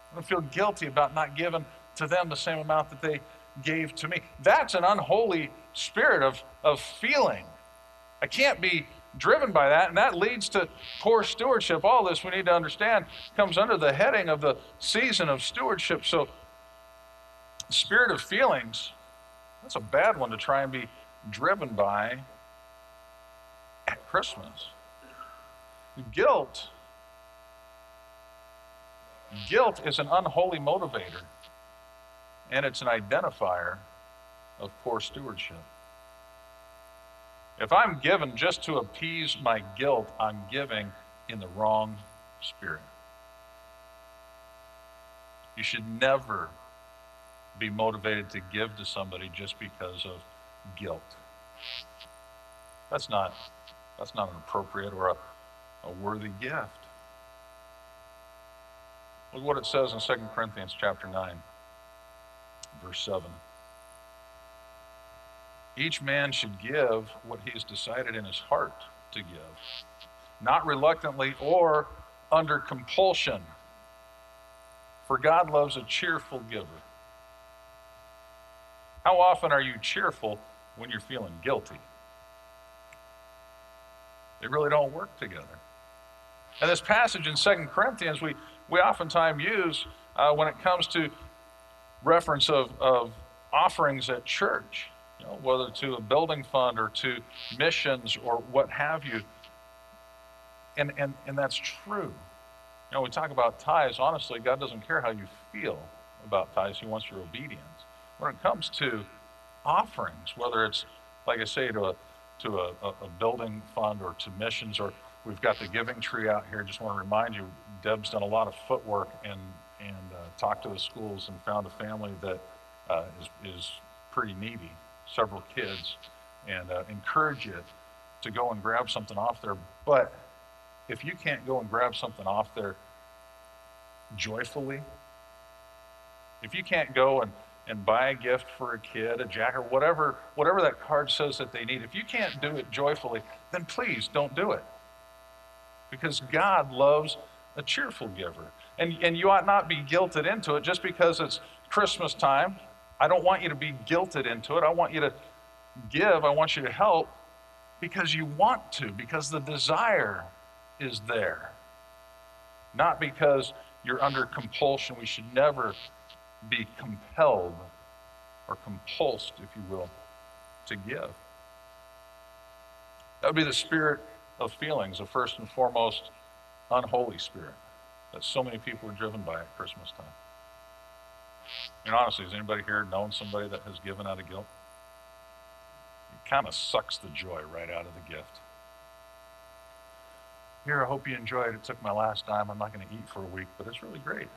I'm 0.10 0.16
going 0.16 0.24
to 0.24 0.28
feel 0.28 0.42
guilty 0.42 0.88
about 0.88 1.13
not 1.16 1.36
giving 1.36 1.66
to 1.95 2.07
them 2.07 2.30
the 2.30 2.36
same 2.36 2.60
amount 2.60 2.90
that 2.90 3.01
they 3.01 3.19
gave 3.63 3.95
to 3.95 4.07
me. 4.07 4.22
That's 4.42 4.74
an 4.74 4.84
unholy 4.84 5.51
spirit 5.74 6.24
of, 6.24 6.44
of 6.63 6.81
feeling. 6.81 7.45
I 8.24 8.25
can't 8.25 8.62
be 8.62 8.88
driven 9.18 9.52
by 9.52 9.68
that, 9.68 9.90
and 9.90 9.98
that 9.98 10.16
leads 10.16 10.48
to 10.50 10.70
poor 11.02 11.24
stewardship. 11.24 11.84
All 11.84 12.06
this 12.06 12.24
we 12.24 12.31
need 12.31 12.46
to 12.46 12.54
understand 12.54 13.04
comes 13.36 13.58
under 13.58 13.75
the 13.75 13.92
heading 13.92 14.30
of 14.30 14.40
the 14.40 14.56
season 14.80 15.28
of 15.28 15.44
stewardship. 15.44 16.06
So, 16.06 16.30
spirit 17.70 18.12
of 18.12 18.22
feelings, 18.22 18.94
that's 19.62 19.75
a 19.75 19.81
bad 19.81 20.18
one 20.18 20.30
to 20.30 20.38
try 20.38 20.64
and 20.64 20.72
be 20.72 20.88
driven 21.30 21.70
by 21.75 22.20
at 23.90 24.08
Christmas. 24.08 24.68
Guilt 26.14 26.69
Guilt 29.50 29.81
is 29.86 30.00
an 30.00 30.08
unholy 30.10 30.60
motivator, 30.60 31.24
and 32.52 32.66
it's 32.66 32.81
an 32.81 32.88
identifier 32.88 33.80
of 34.60 34.72
poor 34.84 35.02
stewardship. 35.02 35.58
If 37.60 37.72
I'm 37.72 38.00
given 38.00 38.36
just 38.36 38.64
to 38.64 38.78
appease 38.78 39.38
my 39.42 39.62
guilt, 39.78 40.12
I'm 40.20 40.42
giving 40.52 40.92
in 41.30 41.40
the 41.40 41.48
wrong 41.48 41.98
spirit. 42.42 42.82
You 45.56 45.64
should 45.64 45.88
never 46.02 46.50
be 47.60 47.70
motivated 47.70 48.30
to 48.32 48.42
give 48.52 48.76
to 48.78 48.86
somebody 48.86 49.30
just 49.34 49.60
because 49.60 50.06
of 50.06 50.22
guilt. 50.78 51.02
That's 52.90 53.10
not, 53.10 53.34
that's 53.98 54.16
not 54.16 54.30
an 54.32 54.38
appropriate 54.38 54.94
or 54.94 55.10
a, 55.10 55.16
a 55.84 55.92
worthy 55.92 56.32
gift. 56.42 56.70
Look 59.34 59.44
what 59.44 59.58
it 59.58 59.66
says 59.66 59.94
in 59.94 60.00
2 60.00 60.26
Corinthians 60.36 60.76
chapter 60.80 61.08
9, 61.08 61.42
verse 62.84 63.00
7. 63.00 63.24
Each 65.75 66.02
man 66.02 66.31
should 66.31 66.62
give 66.62 67.10
what 67.25 67.40
he 67.44 67.52
has 67.52 67.64
decided 67.64 68.16
in 68.16 68.25
his 68.25 68.38
heart 68.38 68.84
to 69.12 69.20
give, 69.20 70.08
not 70.42 70.66
reluctantly 70.66 71.34
or 71.40 71.88
under 72.31 72.60
compulsion. 72.60 73.42
For 75.07 75.18
God 75.18 75.50
loves 75.50 75.78
a 75.78 75.83
cheerful 75.83 76.40
giver. 76.50 76.68
How 79.04 79.19
often 79.19 79.52
are 79.52 79.62
you 79.62 79.74
cheerful 79.81 80.40
when 80.78 80.90
you're 80.90 81.00
feeling 81.00 81.33
guilty? 81.44 81.80
They 84.42 84.47
really 84.47 84.69
don't 84.69 84.94
work 84.94 85.18
together. 85.19 85.45
And 86.62 86.69
this 86.69 86.81
passage 86.81 87.28
in 87.28 87.36
2 87.36 87.68
Corinthians, 87.74 88.21
we, 88.21 88.36
we 88.69 88.80
oftentimes 88.80 89.44
use 89.44 89.86
uh, 90.16 90.33
when 90.33 90.47
it 90.47 90.59
comes 90.62 90.88
to 90.88 91.09
reference 92.04 92.50
of, 92.50 92.69
of 92.80 93.12
offerings 93.52 94.09
at 94.09 94.26
church, 94.26 94.90
whether 95.42 95.69
to 95.69 95.95
a 95.95 96.01
building 96.01 96.44
fund 96.44 96.80
or 96.80 96.89
to 96.95 97.18
missions 97.57 98.18
or 98.23 98.37
what 98.51 98.69
have 98.69 99.06
you. 99.06 99.21
And, 100.77 100.92
and, 100.97 101.13
and 101.27 101.37
that's 101.37 101.56
true. 101.56 102.13
You 102.92 102.95
know, 102.95 103.01
we 103.01 103.09
talk 103.09 103.31
about 103.31 103.59
tithes. 103.59 103.99
Honestly, 103.99 104.39
God 104.39 104.59
doesn't 104.59 104.85
care 104.85 105.01
how 105.01 105.11
you 105.11 105.25
feel 105.51 105.80
about 106.25 106.53
tithes. 106.53 106.80
He 106.80 106.85
wants 106.85 107.09
your 107.09 107.19
obedience. 107.19 107.61
When 108.19 108.31
it 108.31 108.42
comes 108.42 108.69
to 108.69 109.03
offerings, 109.65 110.33
whether 110.35 110.65
it's, 110.65 110.85
like 111.27 111.39
I 111.39 111.45
say, 111.45 111.69
to 111.69 111.85
a, 111.85 111.95
to 112.39 112.59
a, 112.59 112.73
a 112.83 113.09
building 113.19 113.61
fund 113.75 114.01
or 114.01 114.15
to 114.19 114.30
missions 114.39 114.80
or 114.80 114.94
We've 115.25 115.42
got 115.42 115.57
the 115.57 115.68
giving 115.68 115.99
tree 116.01 116.27
out 116.27 116.45
here. 116.49 116.63
Just 116.63 116.81
want 116.81 116.95
to 116.95 116.99
remind 116.99 117.35
you, 117.35 117.49
Deb's 117.81 118.09
done 118.09 118.23
a 118.23 118.27
lot 118.27 118.47
of 118.47 118.56
footwork 118.68 119.09
and, 119.23 119.39
and 119.80 119.95
uh, 120.13 120.18
talked 120.37 120.63
to 120.63 120.69
the 120.69 120.80
schools 120.80 121.30
and 121.30 121.42
found 121.44 121.65
a 121.65 121.69
family 121.69 122.11
that 122.21 122.39
uh, 122.89 123.06
is 123.21 123.56
is 123.56 123.71
pretty 124.11 124.33
needy, 124.33 124.71
several 125.14 125.44
kids, 125.56 125.98
and 126.48 126.72
uh, 126.72 126.84
encourage 126.90 127.46
you 127.46 127.56
to 128.22 128.32
go 128.32 128.52
and 128.52 128.62
grab 128.62 128.90
something 128.90 129.18
off 129.18 129.42
there. 129.42 129.58
But 129.86 130.14
if 130.90 131.04
you 131.04 131.14
can't 131.16 131.46
go 131.46 131.60
and 131.60 131.70
grab 131.70 131.96
something 131.96 132.26
off 132.26 132.54
there 132.56 132.76
joyfully, 134.16 134.82
if 136.42 136.54
you 136.54 136.64
can't 136.64 136.94
go 136.94 137.22
and, 137.22 137.32
and 137.68 137.86
buy 137.86 138.10
a 138.10 138.16
gift 138.16 138.46
for 138.58 138.74
a 138.74 138.80
kid, 138.80 139.22
a 139.22 139.26
jacket, 139.26 139.60
or 139.60 139.62
whatever, 139.64 140.16
whatever 140.36 140.62
that 140.62 140.82
card 140.82 141.10
says 141.10 141.38
that 141.38 141.52
they 141.52 141.64
need, 141.64 141.82
if 141.82 141.96
you 141.96 142.04
can't 142.04 142.42
do 142.42 142.56
it 142.58 142.70
joyfully, 142.70 143.22
then 143.52 143.66
please 143.66 144.10
don't 144.14 144.36
do 144.36 144.52
it 144.52 144.64
because 145.90 146.22
God 146.32 146.72
loves 146.72 147.18
a 147.56 147.62
cheerful 147.62 148.08
giver. 148.08 148.52
And, 148.80 148.98
and 149.04 149.16
you 149.16 149.30
ought 149.30 149.46
not 149.46 149.70
be 149.70 149.78
guilted 149.78 150.32
into 150.32 150.56
it 150.56 150.64
just 150.64 150.82
because 150.82 151.20
it's 151.20 151.40
Christmas 151.70 152.14
time. 152.14 152.58
I 153.04 153.10
don't 153.10 153.26
want 153.26 153.42
you 153.42 153.50
to 153.50 153.56
be 153.56 153.74
guilted 153.86 154.26
into 154.26 154.56
it. 154.56 154.64
I 154.64 154.69
want 154.69 154.94
you 154.94 155.02
to 155.02 155.14
give, 155.90 156.24
I 156.24 156.30
want 156.30 156.56
you 156.56 156.64
to 156.64 156.72
help 156.72 157.10
because 157.81 158.14
you 158.14 158.24
want 158.24 158.72
to, 158.72 158.94
because 158.94 159.30
the 159.30 159.40
desire 159.40 160.24
is 160.80 161.02
there. 161.06 161.52
Not 162.74 163.02
because 163.02 163.52
you're 163.83 164.02
under 164.02 164.26
compulsion. 164.26 164.95
We 164.98 165.06
should 165.06 165.33
never 165.33 165.76
be 166.50 166.66
compelled 166.80 167.57
or 168.48 168.57
compulsed, 168.66 169.33
if 169.40 169.50
you 169.54 169.64
will, 169.69 169.90
to 170.68 170.78
give. 170.78 171.12
That 173.22 173.28
would 173.28 173.36
be 173.36 173.44
the 173.44 173.52
spirit 173.52 174.00
of 174.40 174.54
feelings, 174.54 175.00
the 175.00 175.06
first 175.06 175.40
and 175.40 175.50
foremost 175.50 176.04
unholy 176.72 177.18
spirit 177.18 177.56
that 178.14 178.24
so 178.24 178.42
many 178.42 178.60
people 178.60 178.90
are 178.90 178.94
driven 178.94 179.24
by 179.24 179.42
at 179.42 179.57
Christmas 179.57 179.92
time. 179.98 180.06
And 181.85 181.94
honestly, 181.94 182.26
has 182.26 182.33
anybody 182.33 182.64
here 182.64 182.85
known 182.85 183.12
somebody 183.12 183.47
that 183.50 183.62
has 183.62 183.80
given 183.80 184.07
out 184.07 184.19
of 184.19 184.30
guilt? 184.30 184.45
It 186.14 186.30
kind 186.30 186.47
of 186.47 186.56
sucks 186.56 186.97
the 186.97 187.09
joy 187.09 187.42
right 187.54 187.69
out 187.69 187.85
of 187.85 187.94
the 187.94 188.14
gift. 188.14 188.40
Here, 190.66 190.81
I 190.81 190.88
hope 190.88 191.07
you 191.07 191.16
enjoyed 191.16 191.54
it. 191.54 191.64
Took 191.64 191.81
my 191.83 191.92
last 191.92 192.26
dime. 192.26 192.50
I'm 192.50 192.57
not 192.57 192.73
going 192.73 192.88
to 192.88 192.94
eat 192.94 193.07
for 193.09 193.19
a 193.19 193.28
week, 193.28 193.47
but 193.57 193.68
it's 193.68 193.83
really 193.83 194.00
great. 194.00 194.30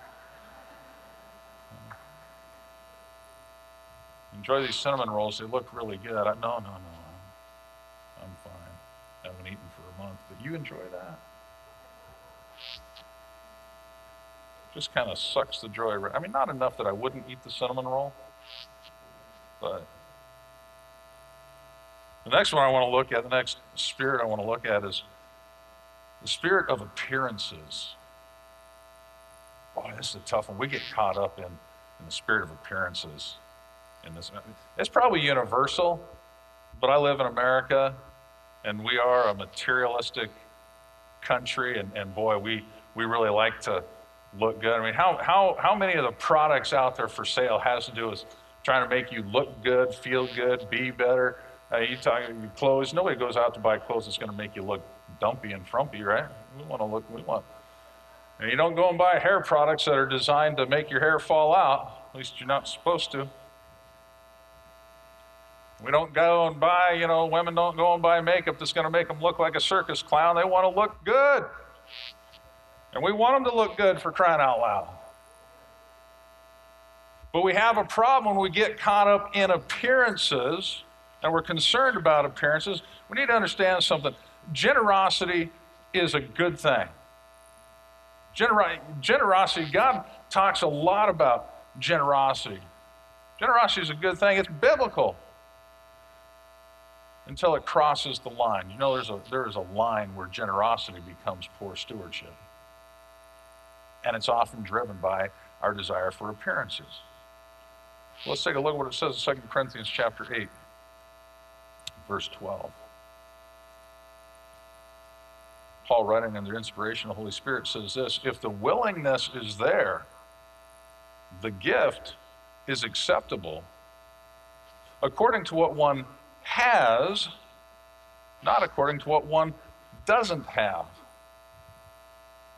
Enjoy 4.34 4.60
these 4.60 4.76
cinnamon 4.76 5.08
rolls. 5.08 5.38
They 5.38 5.46
look 5.46 5.72
really 5.72 5.98
good. 5.98 6.26
I, 6.26 6.34
no, 6.34 6.58
no, 6.58 6.58
no. 6.58 6.96
I'm 8.22 8.36
fine. 8.42 8.52
I 9.24 9.28
haven't 9.28 9.46
eaten 9.46 9.58
for 9.74 10.02
a 10.02 10.06
month. 10.06 10.18
But 10.28 10.44
you 10.44 10.54
enjoy 10.54 10.82
that? 10.92 11.18
Just 14.76 14.92
kind 14.92 15.08
of 15.08 15.18
sucks 15.18 15.60
the 15.62 15.68
joy. 15.68 15.98
I 16.14 16.18
mean, 16.18 16.32
not 16.32 16.50
enough 16.50 16.76
that 16.76 16.86
I 16.86 16.92
wouldn't 16.92 17.24
eat 17.30 17.42
the 17.42 17.50
cinnamon 17.50 17.86
roll, 17.86 18.12
but 19.58 19.86
the 22.24 22.30
next 22.30 22.52
one 22.52 22.62
I 22.62 22.68
want 22.68 22.86
to 22.86 22.94
look 22.94 23.10
at, 23.10 23.22
the 23.22 23.34
next 23.34 23.56
spirit 23.74 24.20
I 24.20 24.26
want 24.26 24.42
to 24.42 24.46
look 24.46 24.66
at 24.66 24.84
is 24.84 25.02
the 26.20 26.28
spirit 26.28 26.68
of 26.68 26.82
appearances. 26.82 27.94
Boy, 29.74 29.94
this 29.96 30.10
is 30.10 30.16
a 30.16 30.18
tough 30.26 30.50
one. 30.50 30.58
We 30.58 30.66
get 30.66 30.82
caught 30.92 31.16
up 31.16 31.38
in, 31.38 31.44
in 31.44 32.04
the 32.04 32.12
spirit 32.12 32.42
of 32.42 32.50
appearances 32.50 33.36
in 34.06 34.14
this. 34.14 34.30
It's 34.76 34.90
probably 34.90 35.22
universal, 35.22 36.06
but 36.82 36.90
I 36.90 36.98
live 36.98 37.18
in 37.20 37.26
America, 37.26 37.94
and 38.62 38.84
we 38.84 38.98
are 38.98 39.28
a 39.28 39.34
materialistic 39.34 40.28
country, 41.22 41.78
and, 41.78 41.90
and 41.96 42.14
boy, 42.14 42.36
we, 42.36 42.62
we 42.94 43.06
really 43.06 43.30
like 43.30 43.58
to 43.62 43.82
look 44.38 44.60
good. 44.60 44.72
I 44.72 44.84
mean, 44.84 44.94
how, 44.94 45.18
how, 45.20 45.56
how 45.58 45.74
many 45.74 45.94
of 45.94 46.04
the 46.04 46.12
products 46.12 46.72
out 46.72 46.96
there 46.96 47.08
for 47.08 47.24
sale 47.24 47.58
has 47.58 47.86
to 47.86 47.92
do 47.92 48.10
with 48.10 48.24
trying 48.62 48.88
to 48.88 48.94
make 48.94 49.12
you 49.12 49.22
look 49.22 49.62
good, 49.62 49.94
feel 49.94 50.28
good, 50.34 50.68
be 50.70 50.90
better? 50.90 51.40
Uh, 51.72 51.78
you 51.78 51.96
talk 51.96 52.28
your 52.28 52.36
clothes. 52.56 52.94
Nobody 52.94 53.16
goes 53.16 53.36
out 53.36 53.54
to 53.54 53.60
buy 53.60 53.78
clothes 53.78 54.04
that's 54.04 54.18
going 54.18 54.30
to 54.30 54.36
make 54.36 54.54
you 54.54 54.62
look 54.62 54.82
dumpy 55.20 55.52
and 55.52 55.66
frumpy, 55.66 56.02
right? 56.02 56.26
We 56.56 56.64
want 56.64 56.80
to 56.80 56.86
look. 56.86 57.04
We 57.10 57.22
want. 57.22 57.44
And 58.38 58.50
you 58.50 58.56
don't 58.56 58.74
go 58.74 58.88
and 58.88 58.98
buy 58.98 59.18
hair 59.18 59.40
products 59.40 59.86
that 59.86 59.94
are 59.94 60.06
designed 60.06 60.58
to 60.58 60.66
make 60.66 60.90
your 60.90 61.00
hair 61.00 61.18
fall 61.18 61.54
out. 61.54 62.08
At 62.10 62.18
least 62.18 62.38
you're 62.38 62.46
not 62.46 62.68
supposed 62.68 63.10
to. 63.12 63.28
We 65.84 65.90
don't 65.90 66.14
go 66.14 66.46
and 66.46 66.58
buy, 66.58 66.96
you 66.98 67.06
know, 67.06 67.26
women 67.26 67.54
don't 67.54 67.76
go 67.76 67.92
and 67.94 68.02
buy 68.02 68.20
makeup 68.20 68.58
that's 68.58 68.72
going 68.72 68.86
to 68.86 68.90
make 68.90 69.08
them 69.08 69.20
look 69.20 69.38
like 69.38 69.56
a 69.56 69.60
circus 69.60 70.02
clown. 70.02 70.36
They 70.36 70.44
want 70.44 70.64
to 70.64 70.80
look 70.80 70.96
good. 71.04 71.44
And 72.96 73.04
we 73.04 73.12
want 73.12 73.36
them 73.36 73.52
to 73.52 73.54
look 73.54 73.76
good 73.76 74.00
for 74.00 74.10
crying 74.10 74.40
out 74.40 74.58
loud. 74.58 74.88
But 77.30 77.44
we 77.44 77.52
have 77.52 77.76
a 77.76 77.84
problem 77.84 78.34
when 78.34 78.42
we 78.42 78.48
get 78.48 78.78
caught 78.78 79.06
up 79.06 79.36
in 79.36 79.50
appearances 79.50 80.82
and 81.22 81.30
we're 81.30 81.42
concerned 81.42 81.98
about 81.98 82.24
appearances. 82.24 82.80
We 83.10 83.18
need 83.18 83.26
to 83.26 83.34
understand 83.34 83.84
something. 83.84 84.14
Generosity 84.50 85.52
is 85.92 86.14
a 86.14 86.20
good 86.20 86.58
thing. 86.58 86.88
Gener- 88.34 88.80
generosity, 89.00 89.70
God 89.70 90.06
talks 90.30 90.62
a 90.62 90.66
lot 90.66 91.10
about 91.10 91.78
generosity. 91.78 92.60
Generosity 93.38 93.82
is 93.82 93.90
a 93.90 93.94
good 93.94 94.16
thing, 94.16 94.38
it's 94.38 94.48
biblical 94.48 95.16
until 97.26 97.56
it 97.56 97.66
crosses 97.66 98.20
the 98.20 98.30
line. 98.30 98.70
You 98.70 98.78
know, 98.78 98.94
there's 98.94 99.10
a, 99.10 99.20
there 99.30 99.46
is 99.46 99.56
a 99.56 99.60
line 99.60 100.14
where 100.14 100.28
generosity 100.28 101.00
becomes 101.00 101.46
poor 101.58 101.76
stewardship. 101.76 102.32
And 104.06 104.16
it's 104.16 104.28
often 104.28 104.62
driven 104.62 104.96
by 105.02 105.28
our 105.60 105.74
desire 105.74 106.10
for 106.10 106.30
appearances. 106.30 106.86
Let's 108.24 108.42
take 108.42 108.54
a 108.54 108.60
look 108.60 108.74
at 108.74 108.78
what 108.78 108.86
it 108.86 108.94
says 108.94 109.26
in 109.26 109.34
2 109.34 109.42
Corinthians 109.50 109.88
chapter 109.88 110.26
8, 110.32 110.48
verse 112.08 112.28
12. 112.28 112.70
Paul, 115.86 116.04
writing 116.04 116.36
under 116.36 116.56
inspiration 116.56 117.10
of 117.10 117.16
the 117.16 117.20
Holy 117.20 117.32
Spirit, 117.32 117.66
says 117.66 117.94
this 117.94 118.20
If 118.24 118.40
the 118.40 118.50
willingness 118.50 119.30
is 119.34 119.58
there, 119.58 120.06
the 121.42 121.50
gift 121.50 122.14
is 122.66 122.84
acceptable 122.84 123.62
according 125.02 125.44
to 125.44 125.54
what 125.54 125.74
one 125.74 126.04
has, 126.42 127.28
not 128.42 128.62
according 128.62 129.00
to 129.00 129.08
what 129.08 129.26
one 129.26 129.54
doesn't 130.06 130.46
have. 130.46 130.86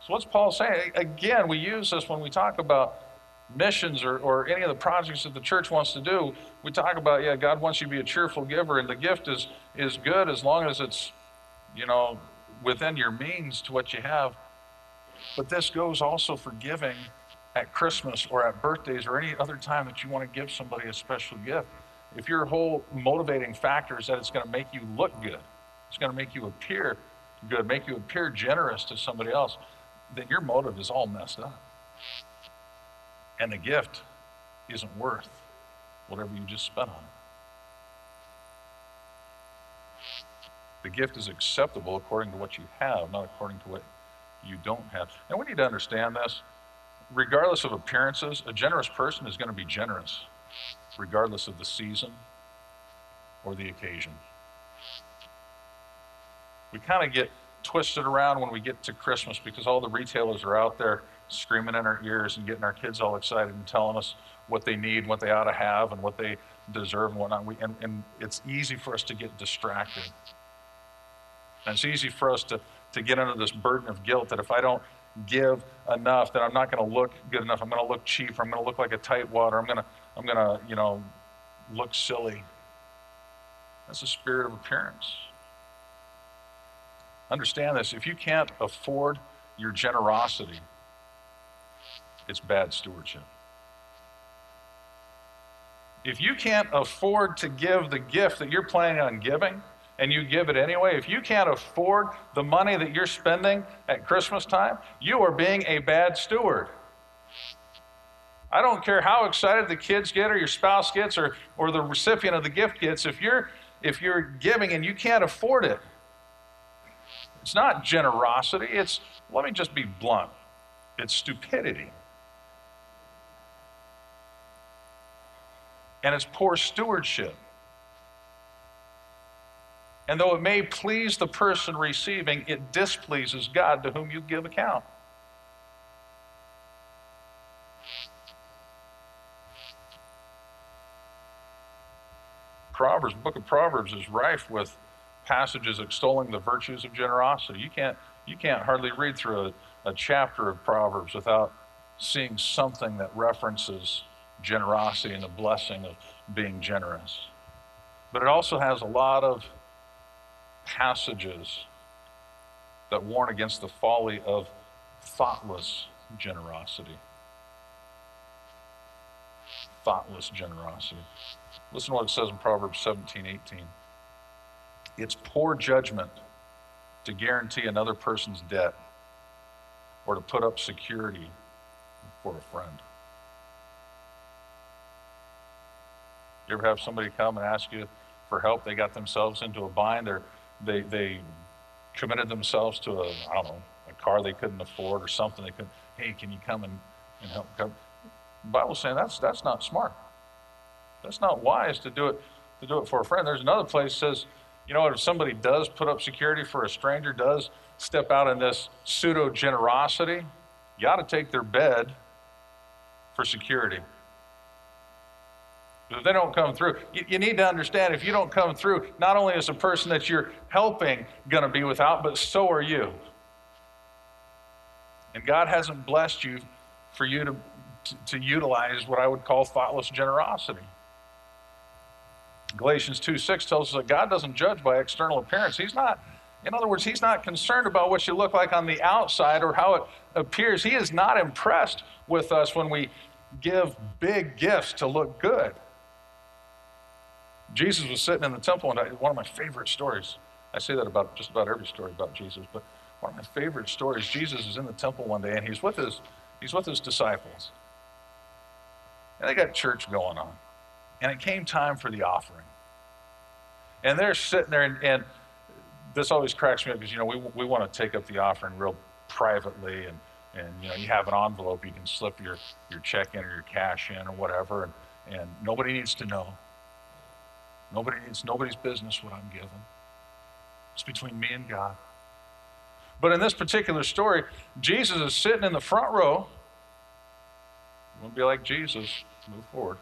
So, 0.08 0.14
what's 0.14 0.24
Paul 0.24 0.50
saying? 0.50 0.92
Again, 0.94 1.48
we 1.48 1.58
use 1.58 1.90
this 1.90 2.08
when 2.08 2.20
we 2.20 2.30
talk 2.30 2.58
about 2.58 3.02
missions 3.54 4.02
or, 4.02 4.16
or 4.16 4.48
any 4.48 4.62
of 4.62 4.70
the 4.70 4.74
projects 4.74 5.24
that 5.24 5.34
the 5.34 5.40
church 5.40 5.70
wants 5.70 5.92
to 5.92 6.00
do. 6.00 6.32
We 6.62 6.72
talk 6.72 6.96
about, 6.96 7.22
yeah, 7.22 7.36
God 7.36 7.60
wants 7.60 7.78
you 7.82 7.88
to 7.88 7.90
be 7.90 8.00
a 8.00 8.04
cheerful 8.04 8.46
giver, 8.46 8.78
and 8.78 8.88
the 8.88 8.94
gift 8.94 9.28
is, 9.28 9.48
is 9.76 9.98
good 9.98 10.30
as 10.30 10.42
long 10.42 10.64
as 10.64 10.80
it's, 10.80 11.12
you 11.76 11.84
know, 11.84 12.18
within 12.64 12.96
your 12.96 13.10
means 13.10 13.60
to 13.62 13.72
what 13.72 13.92
you 13.92 14.00
have. 14.00 14.34
But 15.36 15.50
this 15.50 15.68
goes 15.68 16.00
also 16.00 16.36
for 16.36 16.52
giving 16.52 16.96
at 17.54 17.74
Christmas 17.74 18.26
or 18.30 18.46
at 18.46 18.62
birthdays 18.62 19.06
or 19.06 19.20
any 19.20 19.34
other 19.38 19.56
time 19.56 19.84
that 19.84 20.02
you 20.02 20.08
want 20.08 20.32
to 20.32 20.40
give 20.40 20.50
somebody 20.50 20.88
a 20.88 20.94
special 20.94 21.36
gift 21.38 21.68
if 22.16 22.28
your 22.28 22.46
whole 22.46 22.82
motivating 22.94 23.52
factor 23.52 23.98
is 23.98 24.06
that 24.06 24.16
it's 24.16 24.30
going 24.30 24.44
to 24.44 24.50
make 24.50 24.66
you 24.72 24.80
look 24.96 25.12
good, 25.22 25.38
it's 25.88 25.98
going 25.98 26.10
to 26.10 26.16
make 26.16 26.34
you 26.34 26.46
appear 26.46 26.96
good, 27.48 27.66
make 27.66 27.86
you 27.86 27.96
appear 27.96 28.30
generous 28.30 28.84
to 28.84 28.96
somebody 28.96 29.30
else, 29.30 29.58
then 30.14 30.26
your 30.28 30.40
motive 30.40 30.78
is 30.78 30.90
all 30.90 31.06
messed 31.06 31.38
up. 31.38 31.60
And 33.40 33.52
the 33.52 33.56
gift 33.56 34.02
isn't 34.68 34.96
worth 34.98 35.28
whatever 36.08 36.34
you 36.34 36.40
just 36.46 36.66
spent 36.66 36.88
on 36.88 36.96
it. 36.96 37.02
The 40.84 40.90
gift 40.90 41.16
is 41.16 41.28
acceptable 41.28 41.96
according 41.96 42.32
to 42.32 42.38
what 42.38 42.56
you 42.56 42.64
have, 42.78 43.10
not 43.12 43.24
according 43.24 43.58
to 43.60 43.68
what 43.68 43.82
you 44.46 44.56
don't 44.64 44.84
have. 44.92 45.10
And 45.28 45.38
we 45.38 45.44
need 45.44 45.56
to 45.58 45.66
understand 45.66 46.16
this. 46.16 46.42
Regardless 47.12 47.64
of 47.64 47.72
appearances, 47.72 48.42
a 48.46 48.52
generous 48.52 48.88
person 48.88 49.26
is 49.26 49.36
going 49.36 49.48
to 49.48 49.54
be 49.54 49.64
generous 49.64 50.20
regardless 50.98 51.46
of 51.48 51.58
the 51.58 51.64
season 51.64 52.12
or 53.44 53.54
the 53.54 53.68
occasion. 53.68 54.12
We 56.72 56.80
kind 56.80 57.06
of 57.06 57.12
get 57.12 57.30
twisted 57.62 58.04
around 58.04 58.40
when 58.40 58.52
we 58.52 58.60
get 58.60 58.82
to 58.84 58.92
Christmas 58.92 59.38
because 59.42 59.66
all 59.66 59.80
the 59.80 59.88
retailers 59.88 60.44
are 60.44 60.56
out 60.56 60.78
there 60.78 61.02
screaming 61.28 61.74
in 61.74 61.86
our 61.86 62.00
ears 62.04 62.36
and 62.36 62.46
getting 62.46 62.64
our 62.64 62.72
kids 62.72 63.00
all 63.00 63.16
excited 63.16 63.54
and 63.54 63.66
telling 63.66 63.96
us 63.96 64.14
what 64.48 64.64
they 64.64 64.76
need, 64.76 65.06
what 65.06 65.20
they 65.20 65.30
ought 65.30 65.44
to 65.44 65.52
have, 65.52 65.92
and 65.92 66.02
what 66.02 66.16
they 66.16 66.36
deserve 66.72 67.10
and 67.10 67.20
whatnot. 67.20 67.44
We, 67.44 67.56
and, 67.60 67.74
and 67.82 68.02
it's 68.20 68.40
easy 68.48 68.76
for 68.76 68.94
us 68.94 69.02
to 69.04 69.14
get 69.14 69.36
distracted. 69.36 70.04
And 71.66 71.74
it's 71.74 71.84
easy 71.84 72.08
for 72.08 72.30
us 72.30 72.42
to, 72.44 72.60
to 72.92 73.02
get 73.02 73.18
under 73.18 73.38
this 73.38 73.52
burden 73.52 73.88
of 73.88 74.02
guilt 74.02 74.30
that 74.30 74.38
if 74.38 74.50
I 74.50 74.60
don't 74.60 74.82
give 75.26 75.62
enough, 75.92 76.32
then 76.32 76.42
I'm 76.42 76.54
not 76.54 76.70
going 76.70 76.88
to 76.88 76.94
look 76.94 77.12
good 77.30 77.42
enough. 77.42 77.60
I'm 77.60 77.68
going 77.68 77.84
to 77.84 77.88
look 77.88 78.04
cheap. 78.04 78.38
I'm 78.38 78.50
going 78.50 78.62
to 78.62 78.66
look 78.66 78.78
like 78.78 78.92
a 78.92 78.98
tightwad. 78.98 79.52
I'm 79.52 79.66
going 79.66 79.76
to 79.78 79.84
I'm 80.16 80.24
going 80.24 80.36
to, 80.36 80.60
you 80.68 80.76
know, 80.76 81.02
look 81.72 81.94
silly. 81.94 82.42
That's 83.86 84.02
a 84.02 84.06
spirit 84.06 84.46
of 84.46 84.52
appearance. 84.52 85.14
Understand 87.30 87.76
this 87.76 87.92
if 87.92 88.06
you 88.06 88.14
can't 88.14 88.50
afford 88.60 89.18
your 89.58 89.72
generosity, 89.72 90.60
it's 92.28 92.40
bad 92.40 92.72
stewardship. 92.72 93.22
If 96.04 96.20
you 96.20 96.34
can't 96.34 96.68
afford 96.72 97.36
to 97.38 97.48
give 97.48 97.90
the 97.90 97.98
gift 97.98 98.38
that 98.38 98.50
you're 98.50 98.62
planning 98.62 99.00
on 99.00 99.20
giving, 99.20 99.62
and 99.98 100.12
you 100.12 100.22
give 100.22 100.48
it 100.48 100.56
anyway, 100.56 100.96
if 100.96 101.08
you 101.08 101.20
can't 101.20 101.50
afford 101.50 102.08
the 102.34 102.42
money 102.42 102.76
that 102.76 102.94
you're 102.94 103.06
spending 103.06 103.64
at 103.88 104.06
Christmas 104.06 104.46
time, 104.46 104.78
you 105.00 105.20
are 105.20 105.32
being 105.32 105.64
a 105.66 105.78
bad 105.78 106.16
steward. 106.16 106.68
I 108.50 108.62
don't 108.62 108.82
care 108.82 109.00
how 109.00 109.26
excited 109.26 109.68
the 109.68 109.76
kids 109.76 110.12
get 110.12 110.30
or 110.30 110.38
your 110.38 110.46
spouse 110.46 110.90
gets 110.92 111.18
or, 111.18 111.36
or 111.58 111.70
the 111.70 111.82
recipient 111.82 112.34
of 112.34 112.44
the 112.44 112.48
gift 112.48 112.80
gets. 112.80 113.04
If 113.04 113.20
you're, 113.20 113.50
if 113.82 114.00
you're 114.00 114.22
giving 114.22 114.72
and 114.72 114.84
you 114.84 114.94
can't 114.94 115.24
afford 115.24 115.64
it, 115.64 115.80
it's 117.48 117.54
not 117.54 117.82
generosity. 117.82 118.66
It's, 118.70 119.00
let 119.32 119.42
me 119.42 119.52
just 119.52 119.74
be 119.74 119.84
blunt, 119.84 120.28
it's 120.98 121.14
stupidity. 121.14 121.90
And 126.04 126.14
it's 126.14 126.26
poor 126.30 126.58
stewardship. 126.58 127.34
And 130.08 130.20
though 130.20 130.34
it 130.34 130.42
may 130.42 130.60
please 130.60 131.16
the 131.16 131.26
person 131.26 131.74
receiving, 131.74 132.44
it 132.48 132.70
displeases 132.70 133.48
God 133.48 133.82
to 133.84 133.92
whom 133.92 134.10
you 134.10 134.20
give 134.20 134.44
account. 134.44 134.84
Proverbs, 142.74 143.14
the 143.14 143.20
book 143.20 143.36
of 143.36 143.46
Proverbs 143.46 143.94
is 143.94 144.10
rife 144.10 144.50
with 144.50 144.76
passages 145.28 145.78
extolling 145.78 146.30
the 146.30 146.38
virtues 146.38 146.86
of 146.86 146.92
generosity. 146.94 147.60
You 147.60 147.68
can't, 147.68 147.98
you 148.26 148.36
can't 148.36 148.62
hardly 148.62 148.90
read 148.90 149.16
through 149.16 149.52
a, 149.84 149.90
a 149.90 149.92
chapter 149.92 150.48
of 150.48 150.64
Proverbs 150.64 151.12
without 151.12 151.52
seeing 151.98 152.38
something 152.38 152.96
that 152.96 153.14
references 153.14 154.02
generosity 154.42 155.12
and 155.12 155.22
the 155.22 155.28
blessing 155.28 155.84
of 155.84 155.96
being 156.32 156.60
generous. 156.62 157.20
But 158.10 158.22
it 158.22 158.28
also 158.28 158.58
has 158.58 158.80
a 158.80 158.86
lot 158.86 159.22
of 159.22 159.44
passages 160.64 161.64
that 162.90 163.02
warn 163.02 163.28
against 163.28 163.60
the 163.60 163.68
folly 163.68 164.22
of 164.24 164.48
thoughtless 165.02 165.86
generosity. 166.16 166.98
Thoughtless 169.84 170.30
generosity. 170.30 171.04
Listen 171.72 171.88
to 171.88 171.94
what 171.96 172.04
it 172.04 172.10
says 172.10 172.30
in 172.30 172.38
Proverbs 172.38 172.78
17 172.78 173.26
18. 173.26 173.60
It's 174.98 175.14
poor 175.14 175.54
judgment 175.54 176.10
to 177.04 177.12
guarantee 177.12 177.66
another 177.66 177.94
person's 177.94 178.42
debt 178.50 178.74
or 180.06 180.14
to 180.14 180.20
put 180.20 180.42
up 180.42 180.58
security 180.58 181.30
for 182.22 182.36
a 182.36 182.40
friend. 182.52 182.72
You 186.48 186.54
ever 186.54 186.66
have 186.66 186.80
somebody 186.80 187.10
come 187.16 187.36
and 187.36 187.46
ask 187.46 187.72
you 187.72 187.86
for 188.28 188.40
help? 188.40 188.64
They 188.64 188.74
got 188.74 188.94
themselves 188.94 189.42
into 189.42 189.64
a 189.64 189.68
bind. 189.68 190.08
or 190.08 190.22
they, 190.64 190.80
they 190.80 191.20
committed 191.94 192.28
themselves 192.28 192.80
to 192.80 192.92
a, 192.92 193.08
I 193.08 193.34
don't 193.34 193.44
know, 193.44 193.62
a 193.88 193.92
car 194.02 194.22
they 194.22 194.32
couldn't 194.32 194.60
afford 194.60 195.02
or 195.02 195.08
something. 195.08 195.44
They 195.44 195.50
could, 195.50 195.68
hey, 195.96 196.14
can 196.18 196.32
you 196.32 196.38
come 196.46 196.64
and, 196.64 196.78
and 197.22 197.30
help? 197.30 197.46
Come? 197.56 197.74
The 198.44 198.50
Bible's 198.50 198.80
saying 198.80 198.96
that's, 198.96 199.18
that's 199.18 199.44
not 199.44 199.62
smart. 199.62 199.92
That's 201.02 201.20
not 201.20 201.42
wise 201.42 201.78
to 201.80 201.90
do 201.90 202.08
it 202.08 202.20
to 202.60 202.66
do 202.66 202.78
it 202.78 202.88
for 202.88 203.00
a 203.00 203.04
friend. 203.04 203.26
There's 203.26 203.40
another 203.40 203.64
place 203.64 203.92
that 204.00 204.14
says, 204.14 204.26
you 204.68 204.74
know 204.74 204.82
what, 204.82 204.92
if 204.92 205.00
somebody 205.00 205.32
does 205.32 205.68
put 205.68 205.88
up 205.88 206.02
security 206.02 206.44
for 206.44 206.62
a 206.62 206.68
stranger, 206.68 207.14
does 207.14 207.48
step 207.78 208.10
out 208.10 208.28
in 208.28 208.38
this 208.38 208.68
pseudo 208.84 209.30
generosity, 209.30 210.22
you 210.78 210.86
ought 210.86 210.96
to 210.96 211.16
take 211.16 211.30
their 211.30 211.42
bed 211.42 211.94
for 213.16 213.24
security. 213.24 213.78
If 215.90 216.04
they 216.04 216.12
don't 216.12 216.34
come 216.34 216.54
through, 216.54 216.76
you, 216.92 217.04
you, 217.08 217.18
need 217.18 217.38
to 217.38 217.48
understand 217.48 217.94
if 217.94 218.04
you 218.04 218.12
don't 218.12 218.30
come 218.30 218.54
through, 218.54 218.88
not 218.98 219.16
only 219.16 219.34
is 219.34 219.46
the 219.46 219.54
person 219.54 219.88
that 219.88 220.06
you're 220.06 220.30
helping 220.48 221.06
going 221.30 221.44
to 221.44 221.48
be 221.48 221.64
without, 221.64 222.02
but 222.02 222.18
so 222.18 222.50
are 222.50 222.60
you. 222.60 222.92
And 225.14 225.24
God 225.24 225.48
hasn't 225.48 225.86
blessed 225.86 226.24
you 226.24 226.40
for 226.94 227.06
you 227.06 227.24
to, 227.24 227.36
to, 227.84 227.94
to 228.06 228.18
utilize 228.18 228.86
what 228.86 228.98
I 228.98 229.06
would 229.06 229.24
call 229.24 229.46
thoughtless 229.46 229.88
generosity. 229.88 230.60
Galatians 232.56 232.98
2 233.00 233.18
6 233.18 233.44
tells 233.44 233.68
us 233.68 233.76
that 233.76 233.86
God 233.86 234.08
doesn't 234.10 234.34
judge 234.34 234.62
by 234.62 234.78
external 234.78 235.18
appearance. 235.18 235.56
He's 235.56 235.74
not, 235.74 236.02
in 236.44 236.54
other 236.54 236.66
words, 236.66 236.84
He's 236.84 237.02
not 237.02 237.22
concerned 237.22 237.66
about 237.66 237.90
what 237.90 238.06
you 238.06 238.14
look 238.14 238.32
like 238.32 238.52
on 238.52 238.66
the 238.66 238.80
outside 238.82 239.42
or 239.42 239.52
how 239.52 239.74
it 239.74 239.82
appears. 240.14 240.62
He 240.62 240.74
is 240.74 240.92
not 240.92 241.18
impressed 241.18 241.82
with 242.06 242.32
us 242.32 242.54
when 242.54 242.70
we 242.70 242.88
give 243.40 243.76
big 244.00 244.36
gifts 244.36 244.72
to 244.74 244.86
look 244.86 245.20
good. 245.20 245.54
Jesus 247.54 247.88
was 247.88 248.00
sitting 248.00 248.24
in 248.24 248.32
the 248.32 248.38
temple, 248.38 248.70
and 248.70 248.78
I, 248.78 248.88
one 248.88 249.10
of 249.10 249.16
my 249.16 249.24
favorite 249.24 249.68
stories, 249.68 250.16
I 250.52 250.58
say 250.58 250.74
that 250.74 250.86
about 250.86 251.16
just 251.16 251.30
about 251.30 251.48
every 251.48 251.66
story 251.66 251.92
about 251.92 252.14
Jesus, 252.14 252.44
but 252.52 252.62
one 253.00 253.12
of 253.12 253.16
my 253.16 253.22
favorite 253.22 253.68
stories, 253.68 254.06
Jesus 254.06 254.46
is 254.46 254.56
in 254.56 254.66
the 254.66 254.72
temple 254.72 255.04
one 255.04 255.22
day, 255.22 255.36
and 255.36 255.46
he's 255.46 255.62
with 255.62 255.76
his, 255.76 256.00
he's 256.40 256.52
with 256.52 256.66
his 256.66 256.80
disciples. 256.80 257.50
And 259.20 259.28
they 259.28 259.34
got 259.34 259.54
church 259.54 259.90
going 259.90 260.18
on. 260.18 260.32
And 261.00 261.12
it 261.12 261.20
came 261.20 261.44
time 261.44 261.76
for 261.76 261.90
the 261.90 262.02
offering. 262.02 262.44
And 263.84 263.98
they're 263.98 264.14
sitting 264.14 264.50
there, 264.50 264.62
and, 264.62 264.82
and 264.82 265.04
this 265.94 266.10
always 266.10 266.34
cracks 266.34 266.66
me 266.66 266.72
up 266.72 266.78
because, 266.78 266.92
you 266.92 266.98
know, 266.98 267.04
we, 267.04 267.16
we 267.34 267.44
want 267.44 267.70
to 267.70 267.78
take 267.78 267.94
up 267.94 268.06
the 268.06 268.18
offering 268.18 268.58
real 268.58 268.76
privately, 269.08 269.86
and, 269.86 269.98
and, 270.34 270.52
you 270.62 270.68
know, 270.68 270.74
you 270.74 270.88
have 270.88 271.06
an 271.08 271.14
envelope, 271.14 271.64
you 271.64 271.72
can 271.72 271.86
slip 271.86 272.20
your, 272.20 272.36
your 272.70 272.80
check 272.80 273.14
in 273.14 273.24
or 273.24 273.30
your 273.30 273.42
cash 273.42 273.90
in 273.90 274.06
or 274.06 274.12
whatever, 274.12 274.64
and, 274.64 275.20
and 275.20 275.30
nobody 275.44 275.72
needs 275.72 275.94
to 275.94 276.06
know. 276.06 276.34
Nobody, 277.72 277.98
it's 278.08 278.24
nobody's 278.24 278.56
business 278.56 279.02
what 279.04 279.12
I'm 279.12 279.30
giving. 279.32 279.48
It's 280.74 280.82
between 280.82 281.18
me 281.18 281.28
and 281.32 281.48
God. 281.48 281.76
But 283.00 283.12
in 283.12 283.20
this 283.20 283.34
particular 283.34 283.82
story, 283.82 284.24
Jesus 284.60 284.96
is 284.96 285.14
sitting 285.14 285.44
in 285.44 285.52
the 285.52 285.60
front 285.60 285.92
row. 285.92 286.26
You 287.96 288.02
want 288.02 288.14
to 288.14 288.18
be 288.18 288.24
like 288.24 288.42
Jesus, 288.42 289.04
move 289.28 289.44
forward. 289.52 289.78